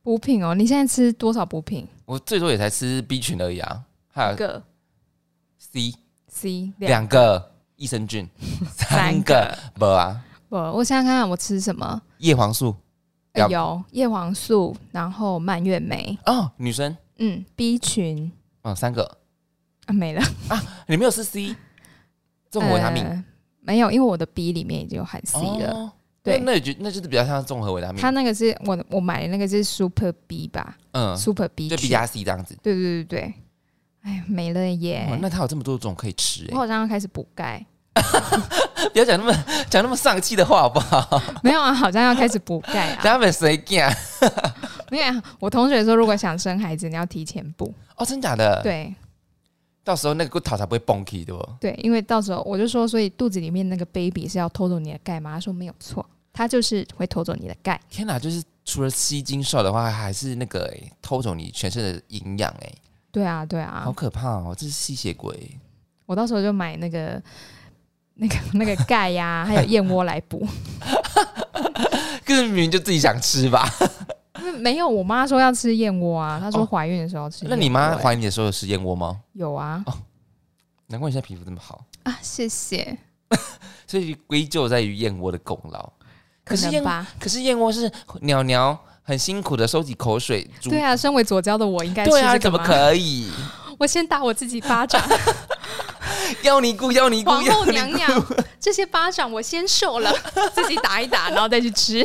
[0.08, 1.86] 补品哦，你现在吃多少补品？
[2.06, 4.62] 我最多也才吃 B 群而已啊，还有个。
[5.58, 5.92] C
[6.28, 7.52] C 两个。
[7.76, 8.26] 益生菌，
[8.74, 9.54] 三个。
[9.74, 10.18] 不啊。
[10.48, 12.00] 不，我想想看，我吃什么？
[12.20, 12.74] 叶黄素。
[13.34, 13.84] 有。
[13.90, 16.18] 叶黄素，然后蔓越莓。
[16.24, 16.96] 哦，女生。
[17.18, 18.32] 嗯 B 群。
[18.62, 19.04] 哦，三个。
[19.84, 19.92] 啊。
[19.92, 20.22] 没了。
[20.48, 20.58] 啊！
[20.88, 21.54] 你没有吃 C
[22.50, 23.04] 这种维他命？
[23.60, 25.92] 没有，因为我的 B 里面已经有含 C 了。
[26.28, 28.00] 对，那就那就是比较像综合维他命。
[28.00, 30.76] 它那个是我我买的那个是 Super B 吧？
[30.92, 32.56] 嗯，Super B 就 B 加 C 这样子。
[32.62, 33.34] 对对对对，
[34.02, 35.18] 哎，没了耶！
[35.20, 37.64] 那它有这么多种可以吃，我好像要开始补钙。
[38.92, 41.20] 不要讲那么讲那么丧气的话好不好？
[41.42, 43.00] 没有啊，好像要开始补钙啊。
[43.02, 43.92] 他们谁干？
[44.90, 47.74] 没有，我同学说，如果想生孩子，你要提前补。
[47.96, 48.62] 哦，真假的？
[48.62, 48.94] 对。
[49.82, 51.48] 到时候那个骨头才不会崩起，对不？
[51.60, 55.32] 对，因为到时候我就说，所以肚子里面那个 baby 是要偷走你的钙吗？
[55.32, 56.04] 他说没有错，
[56.38, 57.80] 他就是会偷走你的钙。
[57.90, 60.72] 天哪，就是除了吸精瘦的话，还是那个
[61.02, 62.72] 偷走你全身的营养哎。
[63.10, 65.58] 对啊，对啊，好可怕哦，这是吸血鬼。
[66.06, 67.20] 我到时候就买那个
[68.14, 70.46] 那个那个钙呀， 还有燕窝来补。
[72.24, 73.68] 更明明就自己想吃吧。
[74.60, 77.46] 没有，我妈说要吃燕窝啊，她说怀孕的时候吃。
[77.48, 79.20] 那你妈怀孕的时候有吃燕窝吗？
[79.32, 79.82] 有啊。
[79.86, 79.92] 哦，
[80.86, 82.16] 难怪你现在皮肤这么好啊！
[82.22, 82.96] 谢谢。
[83.88, 85.92] 所以归咎在于燕窝的功劳。
[86.48, 86.82] 可是燕，
[87.20, 87.90] 可是燕窝是
[88.22, 90.48] 鸟鸟很辛苦的收集口水。
[90.62, 93.30] 对啊，身为左交的我应该对啊，怎么可以？
[93.78, 95.00] 我先打我自己巴掌。
[96.42, 98.26] 要尼姑，要尼姑，皇后娘娘，
[98.60, 100.12] 这些巴掌我先受了，
[100.54, 102.04] 自己打一打，然后再去吃。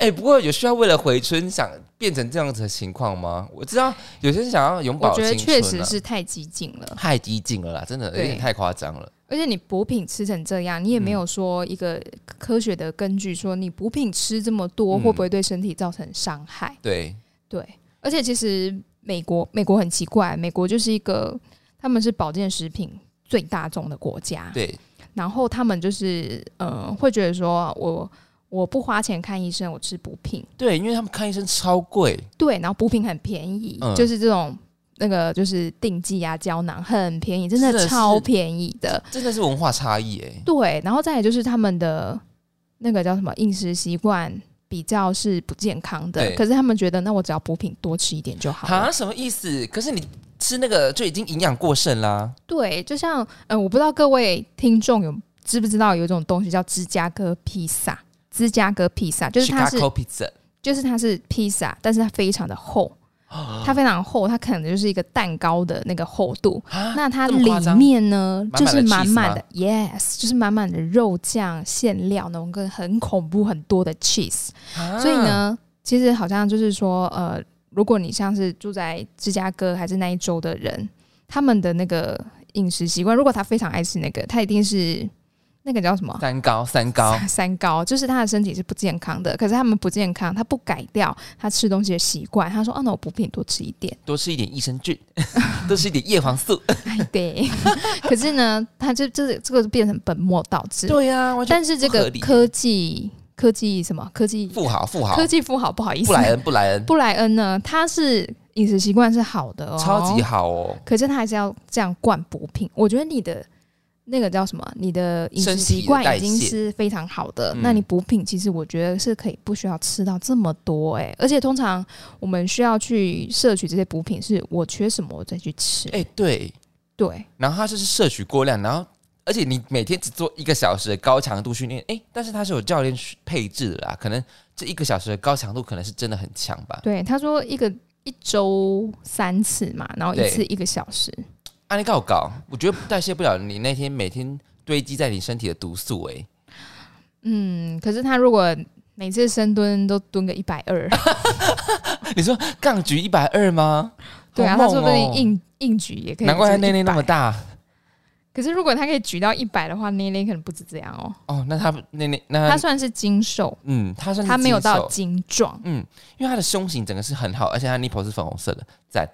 [0.00, 3.48] 哎，不过有需要为了回春想变成这样子的情况吗？
[3.54, 9.12] 我知道有些人想要永葆我觉得确实是太激进了，太激进了啦，真的有点太夸张了。
[9.28, 12.02] 而且你补品吃成这样，你也没有说一个
[12.38, 16.76] 科学的根据，说你补品吃这么多会不会对身体造成伤害？
[16.82, 17.14] 对
[17.48, 17.64] 对，
[18.00, 21.38] 而且其实美国美国很奇怪，美国就是一个。
[21.82, 22.90] 他们是保健食品
[23.24, 24.78] 最大众的国家，对。
[25.14, 28.06] 然后他们就是呃，会觉得说我
[28.50, 30.44] 我不花钱看医生，我吃补品。
[30.58, 32.22] 对，因为他们看医生超贵。
[32.36, 34.54] 对，然后补品很便宜，就是这种
[34.96, 39.02] 那个就是定剂啊、胶囊很便宜，真的超便宜的。
[39.10, 40.42] 真的是文化差异哎。
[40.44, 42.20] 对，然后再来就是他们的
[42.78, 44.30] 那个叫什么饮食习惯
[44.68, 48.68] 比较是不健康的，可是他们觉得那我只要补品多吃一点就好。
[48.68, 48.90] 啊？
[48.92, 49.66] 什么意思？
[49.68, 50.06] 可是你。
[50.42, 52.32] 吃那个就已经营养过剩啦。
[52.46, 58.02] 对，就像呃，我不知道各位听众有知不知道有一种东西叫芝加哥披萨。
[58.30, 59.78] 芝加哥披萨就是它是，
[60.62, 62.90] 就是它是披萨，但是它非常的厚，
[63.64, 66.62] 它非常厚，它可能就是一个蛋糕的那个厚度。
[66.70, 67.44] 那它里
[67.76, 74.48] 面呢，就是满满的，yes，就是满满的肉酱馅料，那种跟很恐怖很多的 cheese。
[75.00, 77.42] 所以呢，其实好像就是说呃。
[77.72, 80.88] 如果你像是住在芝加哥还是那一周的人，
[81.28, 82.20] 他们的那个
[82.54, 85.08] 饮食习惯，如果他非常爱吃那个，他一定是
[85.62, 89.36] 那个叫什么三高三高三高，就是他的身体是不健康的。
[89.36, 92.50] 可是他们不健康，他不改掉他吃东西的习惯。
[92.50, 94.98] 他说：“哦，那我补品多吃一点，多吃一点益生菌，
[95.68, 96.60] 多吃一点叶黄素。
[97.12, 97.48] ”对。
[98.02, 100.86] 可是呢，他就这这个变成本末倒置。
[100.86, 103.10] 对呀，但是这个科技。
[103.36, 104.06] 科技什么？
[104.12, 107.58] 科技富豪，富豪，科技富豪，不好意思，布莱恩，布莱恩，布莱恩呢？
[107.64, 110.76] 他是饮食习惯是好的哦，超级好哦。
[110.84, 112.68] 可是他还是要这样灌补品。
[112.74, 113.42] 我觉得你的
[114.10, 114.72] 那个叫什么？
[114.74, 117.54] 你的饮食习惯已经是非常好的。
[117.62, 121.14] 那你补品其实我觉得是可以不需要吃到这么多哎。
[121.18, 121.84] 而且通常
[122.18, 125.88] 我们需要去摄取这些补品，是我缺什么我再去吃。
[125.90, 126.52] 哎，对
[126.96, 127.24] 对。
[127.36, 128.84] 然后它就是摄取过量，然后。
[129.22, 132.92] 而且你每天只做一个小时的高强度训练，哎，但是它是有教练
[133.24, 134.20] 配置的啦，可能
[134.56, 136.80] 这一个小时的高强度可能是真的很强吧。
[136.82, 141.12] 对，他说一个一周三次嘛，然后一次一个小时。
[141.70, 146.26] 啊，你搞搞，我觉得代谢不了你那天每天堆积在你身体的毒素哎。
[147.22, 148.44] 嗯，可是他如果
[148.96, 150.90] 每次深蹲都蹲个一百二，
[152.16, 153.92] 你说杠举一百二吗？
[154.34, 156.26] 对啊，他说不定硬硬举也可以。
[156.26, 157.32] 难怪他内内那么大。
[158.34, 161.14] 可是如果他可以举到一百的话，内内可能不止这样哦。
[161.26, 165.86] 哦，那他内内那他算是精瘦，嗯，他算他没有到精壮，嗯，
[166.18, 169.08] 因为他的胸型整个是很好，而且他 nipple 是粉红色的，赞。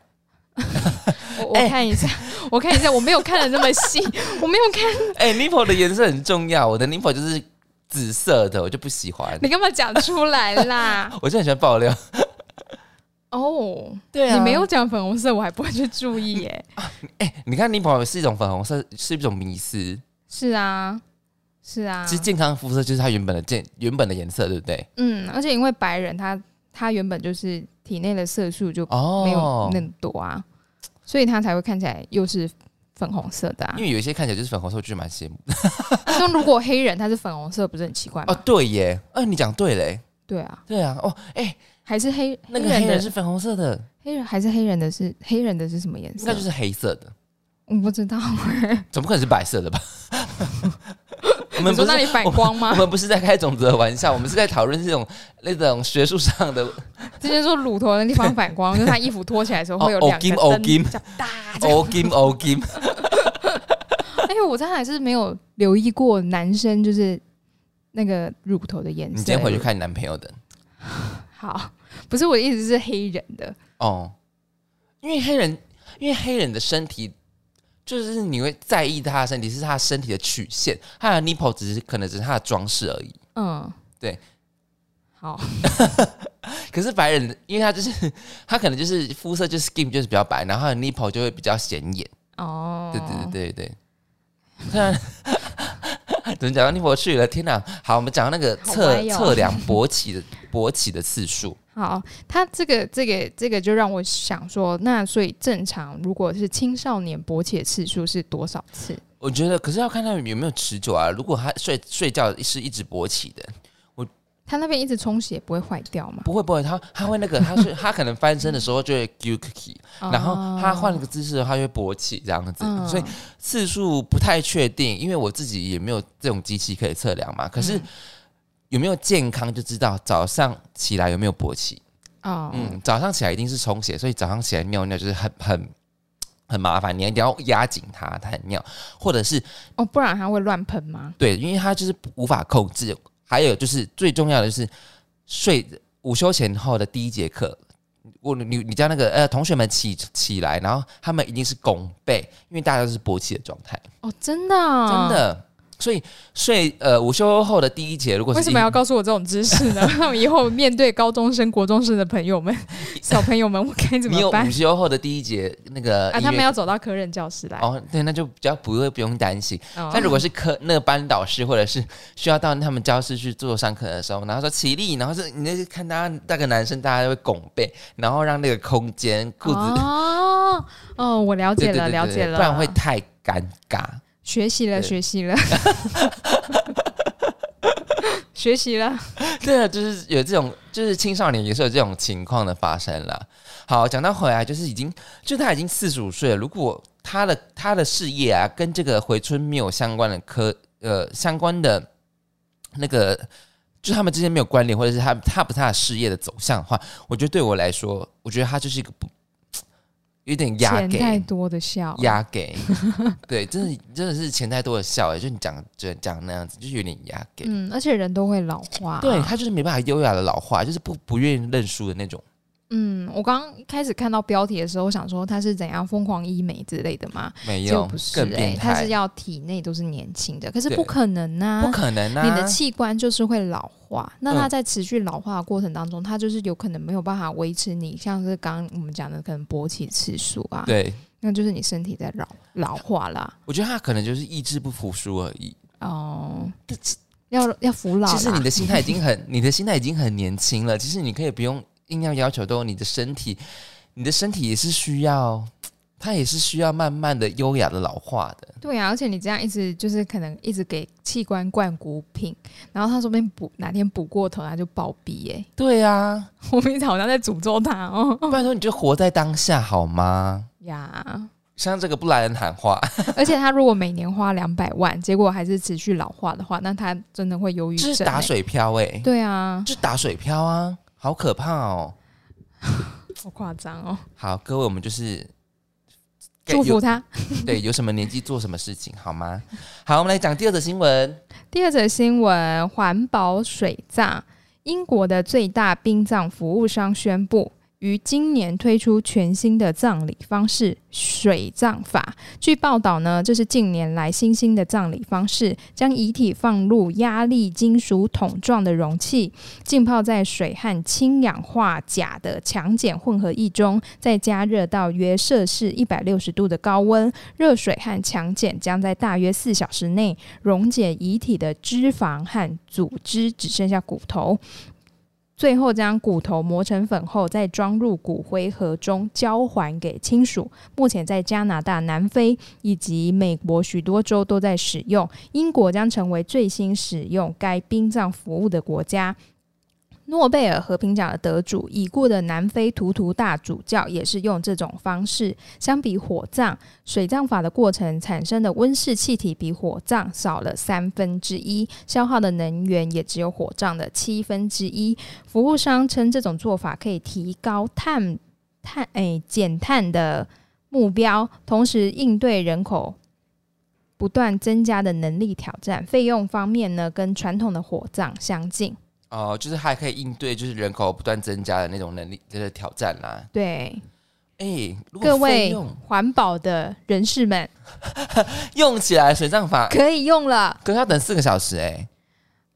[1.38, 2.08] 我我看一下，
[2.50, 4.00] 我看一下，我没有看的那么细，
[4.40, 4.82] 我没有看。
[5.16, 7.42] 哎，nipple 的颜色很重要，我的 nipple 就是
[7.88, 9.38] 紫色的，我就不喜欢。
[9.42, 11.12] 你干嘛讲出来啦？
[11.20, 11.94] 我就很喜欢爆料。
[13.30, 16.64] 哦，对啊，你没有讲粉红色，我还不会去注意耶。
[17.18, 19.98] 哎，你看你朋友是一种粉红色，是一种迷思。
[20.28, 20.98] 是啊，
[21.62, 22.06] 是啊。
[22.06, 24.86] 其实健康肤色就是它原本的健原本的颜色，对不对？
[24.96, 26.40] 嗯，而且因为白人他
[26.72, 28.84] 他原本就是体内的色素就
[29.24, 30.42] 没有那么多啊，
[31.04, 32.50] 所以他才会看起来又是
[32.96, 33.64] 粉红色的。
[33.66, 35.36] 啊因为有一些看起来就是粉红色，我就蛮羡慕。
[36.06, 38.34] 那如果黑人他是粉红色，不是很奇怪吗？
[38.34, 40.00] 哦，对耶，呃，你讲对嘞。
[40.26, 41.54] 对啊，对啊，哦，哎。
[41.88, 46.22] 还是黑那个黑人是粉红色的，黑人还是黑人的是黑人的是什么颜色？
[46.22, 47.06] 应该就是黑色的，
[47.66, 48.18] 我不知道，
[48.90, 49.80] 怎么可能是白色的吧？
[51.56, 52.70] 我们不是那里反光吗？
[52.70, 55.06] 我们不是在开种子的玩笑，我们是在讨论这种
[55.42, 56.64] 那种学术上的。
[57.20, 61.28] 之前说乳头的地方反光，就是他衣服脱起来的时候会有两个灯比较大。
[61.62, 62.62] o kim o kim。
[64.28, 67.20] 哎，我真的还是没有留意过男生就是
[67.92, 69.14] 那个乳头的颜色。
[69.16, 70.30] 你今天回去看你男朋友的。
[71.36, 71.70] 好。
[72.08, 74.12] 不是我的意思是黑人的哦，
[75.00, 75.58] 因为黑人，
[75.98, 77.10] 因为黑人的身体
[77.86, 83.14] 就是你会在意他的身体，是他身体的曲线，他的 nipple 只是可能只是他的装饰而已。
[83.36, 84.18] 嗯，对。
[85.18, 85.40] 好，
[86.70, 88.12] 可是白人，因为他就是
[88.46, 92.06] 他可能就是肤色就是 skin 就是比较白，然后他的 nipple 就会比较显眼。
[92.36, 93.72] 哦，对对对对对。
[94.70, 94.92] 突然，
[96.38, 97.26] 怎么讲到 nipple 去了？
[97.26, 97.62] 天哪！
[97.82, 100.22] 好，我们讲到那个测测量勃起的。
[100.56, 101.54] 勃起的次数。
[101.74, 108.98] 好，他这个这个这个就让我想说，那所以正常如果是青少年勃起的次数是多少次？
[109.18, 111.10] 我觉得，可是要看他有没有持久啊。
[111.10, 113.46] 如果他睡睡觉是一直勃起的，
[113.94, 114.06] 我
[114.46, 116.22] 他那边一直充血不会坏掉吗？
[116.24, 122.64] 不会不会，他他会那个，他是他可能翻身的时候就会 g cookie，然后他换了个姿势，他就会勃起这样子。
[122.88, 123.02] 所以
[123.38, 127.46] 次数不太确定，因为我自己也没有这种机器可以测量嘛。
[127.46, 127.78] 可是。
[128.68, 131.80] 有没有健康就知道早上起来有没有勃起
[132.22, 135.68] 哦，嗯，早上起来一定是充血，所以早上起来尿尿就是很 很
[136.48, 138.64] 很麻烦，你一定要压紧它，它很尿，
[138.98, 139.42] 或者是
[139.76, 141.14] 哦，不然它会乱喷吗？
[141.18, 142.96] 对，因为它就是无法控制。
[143.28, 144.68] 还有就是最重要的就是
[145.26, 145.66] 睡
[146.02, 147.58] 午休前后的第一节课，
[148.20, 153.76] 我你你叫那个呃同学们起起来，然后他们一定是拱背，因为大家都是勃起的状态。
[154.02, 155.44] 哦，真的，真的。
[155.78, 156.02] 所以
[156.34, 159.88] 睡呃午休后的第一节，如果为什么要告诉我这种知识呢？
[159.98, 162.56] 那我以后面对高中生、国中生的朋友们、
[163.02, 164.46] 小朋友们，我该怎么办？
[164.46, 169.58] 午休后的第一节那个啊，他们要走到科任教室来哦，对，那就比较不会不用担心。
[169.92, 171.84] 但如果是科那个班导师，或者是
[172.14, 180.64] 需要到他们教室去做上课的时候，然后说起立，然后是你那看大家那个男生，大家都会拱背，然后让那个空间裤子哦
[180.96, 183.84] 哦，我了解了， 了解了，不然会太尴尬。
[184.26, 185.36] 学习了，学习了，
[188.34, 188.98] 学习了。
[189.40, 193.28] 对啊，就是有这种，就是青少年也是有这种情况的发生了。
[193.68, 196.36] 好，讲到回来，就是已经，就他已经四十五岁了。
[196.36, 201.90] 如果他的他的事业啊，跟这个回春没有相关的科呃相关的
[202.74, 203.16] 那个，
[203.80, 209.08] 就他们之间没有关联，或者是他他不是他的事业的走向的话，我觉得对我来说，我觉得他就是一个不。
[210.26, 212.56] 有点压给太多的笑，压给
[213.28, 217.44] 对，真的真的是钱太多的笑哎，就你讲就讲那样子，就是有点压给。
[217.46, 222.20] 嗯，而且人都会老化，对他就是没办法优雅的老化，就是不不愿意认输的那种。
[222.70, 227.32] 嗯，我刚刚开始看到标题的时候，我想说他是怎样疯狂医美之类的吗？
[227.46, 243.32] 没有，不是哎，他是要体内都是年轻的，可是不可能啊，不可能啊，你的器官就是会老化，那它在持续老化的过程当中，它就是有可能没有办法维持你像是刚刚我们讲的可能勃起次数啊，对，那就是你身体在老老化啦。
[243.44, 246.50] 我觉得他可能就是意志不服输而已哦，
[247.28, 248.08] 要要服老。
[248.08, 251.62] 其实你的心态已经很， 你的心态已经很年轻了，其实你可以不用。
[251.88, 253.36] 硬要要求都，你的身体，
[253.94, 255.44] 你的身体也是需要，
[255.98, 258.48] 它也是需要慢慢的、优雅的老化的。
[258.60, 262.34] 对啊，而且你这样一直就是可能一直给器官灌补品，
[262.72, 265.44] 然后他说不定补哪天补过头，他就暴毙哎。
[265.54, 268.14] 对啊，我们好像在诅咒他哦。
[268.16, 270.44] 不然说你就活在当下好吗？
[270.60, 272.78] 呀，像这个布莱恩喊话，
[273.16, 279.00] 而且他如果每年花两百万，结果还是持续老化的话，那他真的会忧郁症，是打水漂哎。
[279.04, 280.76] 对啊，是打水漂啊。
[281.06, 281.94] 好可怕哦！
[283.22, 283.96] 好夸张哦！
[284.16, 285.24] 好，各位，我们就是
[286.44, 287.00] 祝福他。
[287.46, 289.40] 对，有什么年纪做什么事情，好吗？
[289.84, 291.16] 好，我们来讲第二则新闻。
[291.48, 294.20] 第二则新闻：环保水葬，
[294.64, 297.52] 英国的最大殡葬服务商宣布。
[297.80, 302.14] 于今年推出全新的葬礼方式——水葬法。
[302.40, 309.30] 据报道呢，这是近年来新兴的葬礼方式，将遗体放入压力金属桶状的容器，
[309.62, 324.38] 浸泡在水和氢氧化钾的强碱混合液中，再加热到约摄氏一百六十度的高温，热水和强碱将在大约四小时内溶解遗体的脂肪和组织，只剩下骨头。
[325.36, 330.50] 最后将骨头磨成粉后，再装入骨灰盒中交还给亲属。
[330.74, 339.14] 目前在加拿大、南非以及美国许多州都在使用，英国将成为最新使用该殡葬服务的国家。
[340.08, 345.36] 诺贝尔和平奖的得主已故的南非图图大主教也是用这种方式。
[345.58, 354.96] 相比火葬，水葬法的过程产生的温室气体比火葬少了三分之一，消耗的能源也只有火葬的七分之一。
[355.26, 358.16] 服务商称这种做法可以提高碳
[358.62, 360.26] 碳诶减碳的
[360.68, 362.94] 目标，同时应对人口
[363.96, 365.84] 不断增加的能力挑战。
[365.84, 368.76] 费用方面呢，跟传统的火葬相近。
[369.08, 373.22] 哦，就是还可以应对，就是人口不断增加的那种能力的挑战啦。
[373.32, 373.80] 对，
[374.38, 375.54] 哎，各位
[375.86, 377.48] 环保的人士们，
[378.54, 381.88] 用起来水葬法可以用了，可是要等四个小时哎。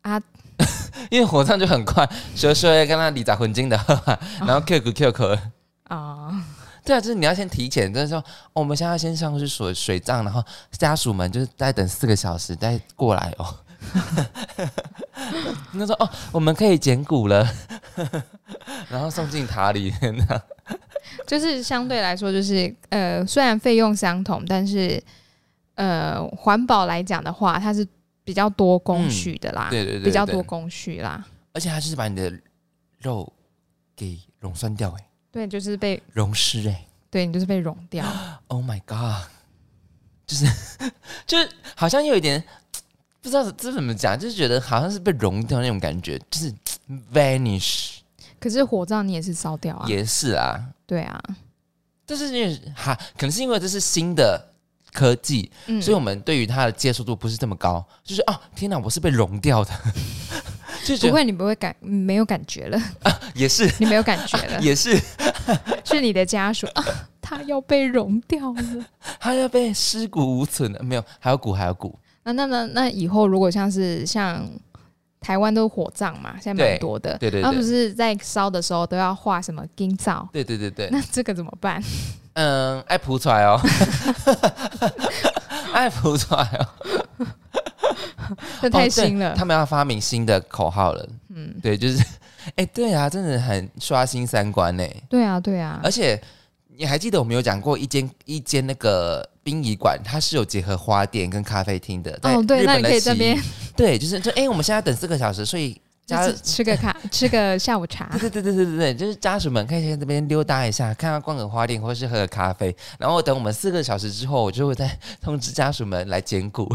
[0.03, 0.21] 啊，
[1.11, 3.79] 因为火葬就很快，所以说要跟他理杂混金的，
[4.41, 5.37] 然后 Q 股 Q 口
[5.85, 6.45] 啊，
[6.85, 8.23] 对啊，就是你要先提前，就是说
[8.53, 10.43] 我们现在先上去水水葬，然后
[10.73, 13.55] 家属们就是再等四个小时再过来哦。
[15.73, 17.47] 那说哦，我们可以捡骨了，
[18.89, 20.17] 然后送进塔里面。
[21.27, 25.03] 就是相对来说，就是呃，虽然费用相同，但是
[25.75, 27.87] 呃，环保来讲的话，它是
[28.25, 31.25] 比较多工序的啦，对对对，比较多工序啦。
[31.53, 32.33] 而且它就是把你的
[32.99, 33.31] 肉
[33.97, 38.05] 给溶酸掉，哎，对，就是被溶湿，哎，对你就是被溶掉。
[38.49, 39.29] Oh my god！
[40.27, 40.47] 就是
[41.27, 42.43] 就是好像有一点
[43.23, 46.53] 不知道这怎么讲，就是觉得好像是被融掉那种感觉，就是
[47.13, 47.99] vanish。
[48.39, 49.87] 可是火葬你也是烧掉啊？
[49.87, 51.21] 也是啊，对啊。
[52.07, 54.43] 但是因为哈，可能是因为这是新的
[54.93, 55.51] 科技，
[55.83, 57.87] 所以我们对于它的接受度不是这么高。
[58.03, 59.71] 就是啊，天哪，我是被融掉的，
[60.83, 63.21] 就不会，你不会感没有感觉了 啊？
[63.35, 64.99] 也是，你没有感觉了， 也是，
[65.85, 66.83] 是你的家属啊，
[67.21, 68.87] 他要被融掉了，
[69.21, 71.97] 他要被尸骨无存了，没有，还有骨，还有骨。
[72.25, 74.49] 那那那那以后如果像是像。
[75.23, 77.15] 台湾都是火葬嘛，现在蛮多的。
[77.19, 77.45] 对对对。
[77.45, 80.27] 他不是在烧的时候都要画什么金灶？
[80.33, 80.89] 对对对对。
[80.91, 81.79] 那这个怎么办？
[82.33, 83.61] 嗯，爱扑出来哦。
[85.75, 86.67] 爱扑出来哦。
[88.63, 89.35] 这太新了。
[89.37, 91.07] 他们要发明新的口号了。
[91.29, 92.03] 嗯，对，就是，
[92.57, 94.83] 哎，对啊，真的很刷新三观呢。
[95.11, 95.81] 对啊，对啊。
[95.85, 96.19] 而且
[96.81, 99.29] 你还记得我们有讲过一间一间那个。
[99.43, 103.37] 殡仪馆它是有结合花店跟咖啡厅的，哦，对，那你可以这边，
[103.75, 116.71] 对，就是就哎，我们现在等四个小时，所以家吃个咖，吃个下午茶，对对对对对对，就是家属们可以在这边溜达一下，看看逛个花店，或是喝个咖啡，然后等我们四个小时之后，我就会再通知家属们来捡骨。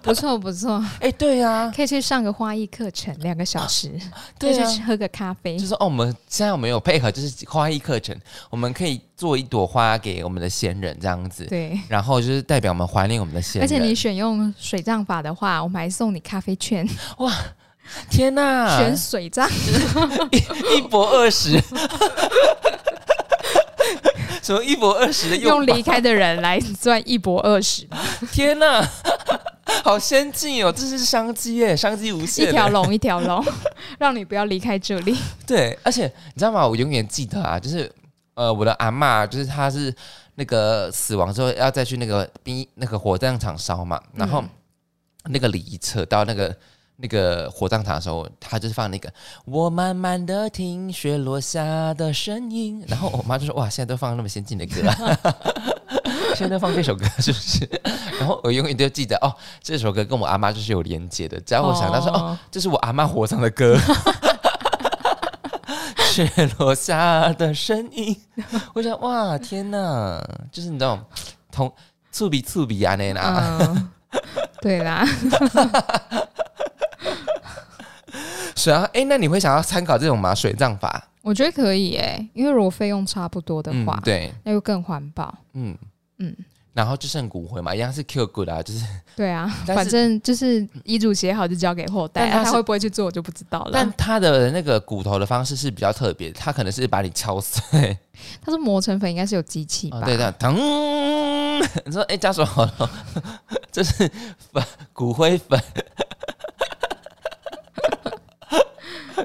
[0.02, 3.92] 不错不错，哎，对呀，可以去上个花艺课程，两个小时，
[4.38, 5.58] 对啊，喝个咖啡。
[5.58, 11.44] 就是哦，我们现在我们有配合，就是花艺课程，我们可以做一朵花给我们的先人，这样子。
[11.46, 13.64] 对，然后就是代表我们怀念我们的先人。
[13.64, 16.88] 而且你选用水葬法的话，我们还送你咖啡券。
[17.18, 17.32] 哇，
[18.08, 18.78] 天哪！
[18.78, 19.48] 选水葬，
[20.32, 21.62] 一一博二十。
[24.42, 27.86] 什么一博二十的用离开的人来赚一博二十？
[28.32, 28.86] 天哪！
[29.84, 32.48] 好先进哦，这是商机耶，商机无限。
[32.48, 33.44] 一条龙，一条龙，
[33.98, 35.16] 让你不要离开这里。
[35.46, 36.66] 对，而且你知道吗？
[36.66, 37.90] 我永远记得啊，就是
[38.34, 39.94] 呃，我的阿妈，就是她是
[40.34, 44.42] 那个死亡之后要再去那个冰那个火葬场烧嘛，然后
[45.24, 46.54] 那个礼仪车到那个
[47.00, 49.12] 那个火葬场的时候，他就是放那个
[49.44, 54.82] 我慢慢的听雪落下的声音，然后我妈就说哇，现在都放那么先进的歌。
[56.36, 57.68] 现在放这首歌是不是？
[58.18, 61.38] 然后我永远都记得哦，这首歌跟我阿妈就是有连接的。
[61.40, 63.76] 只要我想到说哦，这是我阿妈火葬的歌，
[66.12, 68.16] 雪落下的声音，
[68.74, 70.22] 我想哇天哪，
[70.52, 70.98] 就是你知道
[71.50, 71.70] 同
[72.12, 73.90] 醋比醋比啊那那，
[74.62, 75.04] 对啦。
[78.60, 80.34] 水啊，哎，那你会想要参考这种吗？
[80.34, 81.08] 水葬法？
[81.22, 85.34] 我觉得可以哎，因为如果费用差不多的话，对，那又更环保。
[85.54, 85.76] 嗯。
[86.22, 86.36] 嗯，
[86.74, 88.84] 然后就剩骨灰嘛，一样是 Q good 啊，就是
[89.16, 93.70] 对啊， 反正就是遗嘱写好就交给后代，他会不会去做我就不知道了。
[93.72, 97.96] 但他的那个骨头的方式是比较特别，他可能是把你敲碎，
[98.44, 100.02] 他说磨成粉应该是有机器吧？
[100.04, 100.54] 对的，疼，
[101.86, 102.90] 你说哎，家属好了，
[103.72, 104.10] 这是
[104.52, 105.58] 粉骨灰粉，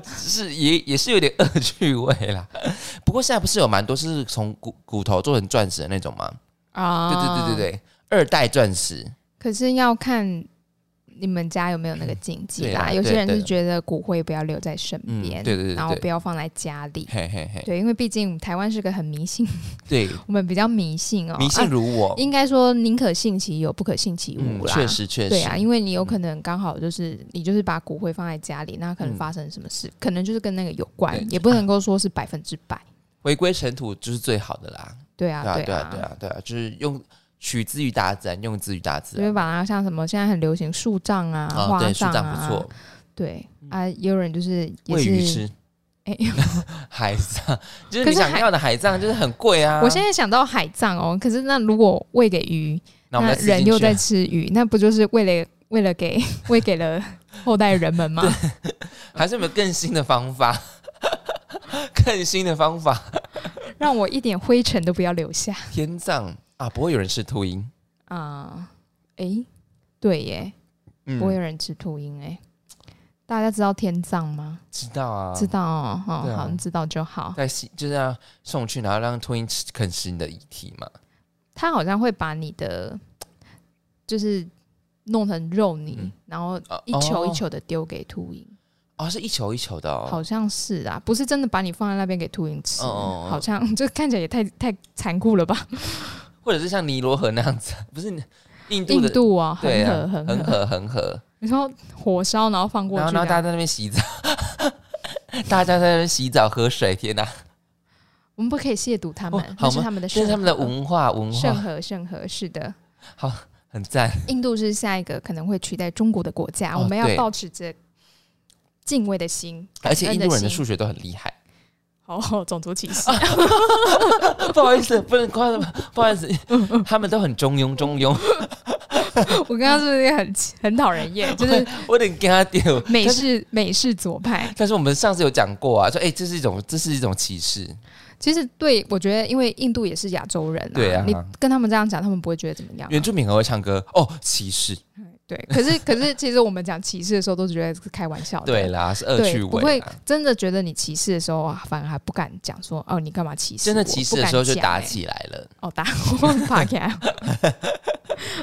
[0.04, 2.48] 是也也是有点恶趣味啦。
[3.06, 6.32] 不过现在不是有蛮多是从骨骨头做成钻石的那种吗？
[6.72, 9.06] 啊，对对对对对，二代钻石。
[9.39, 10.43] 可是要看
[11.18, 12.91] 你们家有没有那个禁忌啦。
[12.91, 17.07] 有些人是觉得骨灰不要留在身边，对对对，然后不要放在家里。
[17.09, 19.47] 嘿嘿嘿，对，因为毕竟台湾是个很迷信，
[19.88, 22.13] 对， 我们比较迷信哦，迷信如我。
[22.18, 24.74] 应该说宁可信其有，不可信其无啦。
[24.74, 32.80] 确实确实，对啊，因为你有可能刚好就是你就是把骨灰放在家里，那可能发生什么事，可能就是跟那个有关，也不能够说是百分之百。
[33.22, 34.95] 回归尘土就是最好的啦。
[35.18, 37.01] 对啊，对啊，对啊，对啊，就是用
[37.46, 39.24] 取之于大自然，用之于大自然。
[39.24, 42.66] 因为把它像什么，现在很流行树葬啊，花葬啊，
[43.14, 45.48] 对啊，也有人就是喂鱼吃，
[46.06, 46.18] 哎，
[46.89, 49.80] 海葬就是你想要的海葬，就是很贵啊。
[49.84, 57.00] 我现在想到海葬哦，可是那如果喂给鱼，那人又在吃鱼，那不就是为了为了给喂给了
[57.43, 58.24] 后代人们吗？
[59.14, 60.60] 还是有没有更新的方法？
[62.04, 63.00] 更新的方法，
[63.78, 65.56] 让我一点灰尘都不要留下。
[65.72, 67.70] 天葬啊，不会有人吃秃鹰
[68.06, 68.70] 啊？
[69.18, 69.45] 哎，
[69.99, 70.53] 对耶，
[71.20, 72.38] 不会有人吃秃鹰哎。
[73.28, 74.60] 大家知道天葬吗？
[74.70, 76.03] 知道啊，知道哦。
[76.06, 77.34] 好，像知道就好。
[77.36, 80.88] 在就是要送去，然后让秃鹰吃啃食你的遗体嘛。
[81.56, 82.99] 他好像会把你的，
[84.06, 84.47] 就是
[85.06, 88.45] 弄成肉泥，然后一球一球的丢给秃鹰。
[88.97, 95.68] 哦，是一球一球的哦，好像是啊，不是真的把你放在那边给秃鹰吃，哦好像 这看起来也太太残酷了吧？
[96.46, 98.08] 或者是像尼罗河那样子，不是
[98.70, 104.00] 印度印度啊，恒河恒河恒河，你说火烧然后放过去，然后大家在那边洗澡，
[105.50, 107.28] 大家在那边洗澡喝水，天哪！
[108.36, 112.72] 我们不可以亵渎他们，这是他们的，这是他们的文化文化，圣河圣河是的，
[113.16, 113.32] 好，
[113.70, 114.12] 很赞。
[114.30, 117.74] 印度是下一个可能会取代中国的国家，我们要保持着
[118.84, 121.34] 敬畏的心，而且印度人的数学都很厉害。
[122.06, 123.10] 哦， 种族歧视，
[124.53, 126.30] 不好意思，不能夸他们，不好意思，
[126.86, 128.16] 他们都很中庸，中庸。
[129.47, 131.34] 我刚刚是不是很很讨人厌？
[131.38, 134.53] 就是我得跟他丢美式美式左派。
[134.58, 137.66] 但是我们上次有讲过啊，说哎，这是一种这是一种歧视。
[138.20, 142.88] 其实对我觉得，因为印度也是亚洲人，对啊，你跟他们这样讲，他们不会觉得怎么样。
[142.91, 144.78] 原住民很会唱歌哦，歧视。
[145.28, 148.46] 对，可是可是，其实我们讲歧视的时候，都觉得是开玩笑的。
[148.46, 149.50] 对啦，是恶趣味。
[149.50, 153.66] 不会真的觉得你歧视的时候啊，反而还不敢讲说哦，你干嘛歧视？
[153.66, 155.48] 真的歧视的时候就打起来了。
[155.62, 155.84] 哦，打
[156.48, 156.96] 打起来。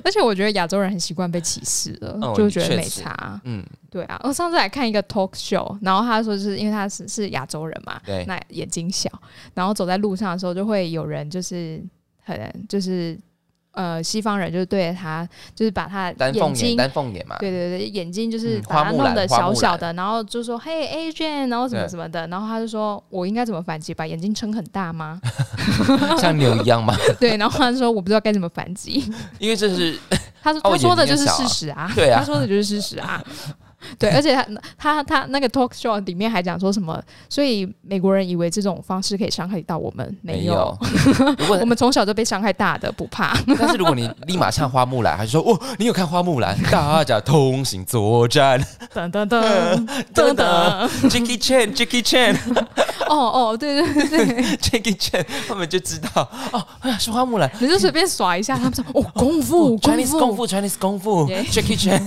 [0.05, 3.41] 而且我觉得亚洲人很习惯被歧视了，就觉得没差。
[3.45, 4.21] 嗯，对啊。
[4.25, 9.09] 我上次来看一个 talk show，然后他说是因为他是是亚洲人嘛，对，那眼睛小，
[9.55, 11.81] 然后走在路上的时候就会有人就是
[12.25, 13.17] 很就是。
[13.73, 23.95] 呃，西方人就是对着他，就是把他眼睛，丹凤眼嘛，对对对，眼睛就是把它弄得小小的，然后就说嘿，Asian，然后什么什么的，然后他就说我应该怎么反击？
[23.95, 25.21] 把眼睛撑很大吗？
[26.21, 26.95] 像牛一样吗？
[27.19, 29.99] 对，然后他说我不知道该怎么反击，因为这是
[30.43, 33.23] 他说他说的就是事实啊，对啊，他说的就是事实啊。
[33.99, 34.47] 对，而且他
[34.79, 40.77] 他他那个 talk show 里面还讲说什么，所以美国人以为这种方式可以伤害到我们，没有。
[41.61, 43.37] 我们从小就被伤害大的，不怕。
[43.59, 46.57] 但是如果你立马唱花木兰，还是说哦，你有看花木兰？
[46.71, 48.61] 大家同行作战，
[48.95, 52.37] 噔噔噔噔噔，Jackie Chan，Jackie Chan。
[53.15, 56.67] 哦哦，对对对， Jackie Chan，他们就知道哦，
[56.99, 57.51] 是花木兰。
[57.61, 62.03] 你就随便耍一下，他们说哦，功夫，Chinese 功夫，Chinese 功夫，Jackie Chan。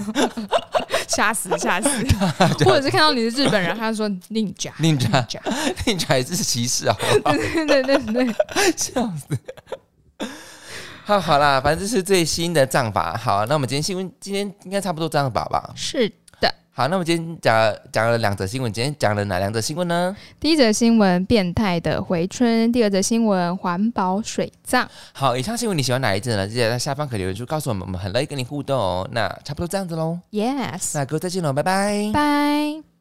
[1.08, 1.89] 吓死吓死！
[2.66, 5.26] 或者是看到你是日本人，他说“宁家宁家
[5.86, 6.97] 宁家”也是歧视啊！
[7.24, 8.36] 对对对对，
[8.76, 10.28] 笑死！
[11.06, 13.16] 好，好啦，反正这是最新的战法。
[13.16, 15.70] 好，那我们今天新闻今天应该差不多这样吧吧？
[15.76, 16.12] 是。
[16.78, 20.14] 好，那我们今天讲讲了两则新闻，今天讲了哪两则新闻呢？
[20.42, 24.86] 第一则新闻，变态的回春；第二则新闻，环保水葬。
[25.14, 26.46] 好，以上新闻你喜欢哪一则呢？
[26.46, 29.08] 记得在下方可留言处告诉我们，我们很乐意跟你互动哦。
[29.14, 30.20] 那差不多这样子喽。
[30.32, 32.95] Yes，那各位再见喽，拜拜，拜。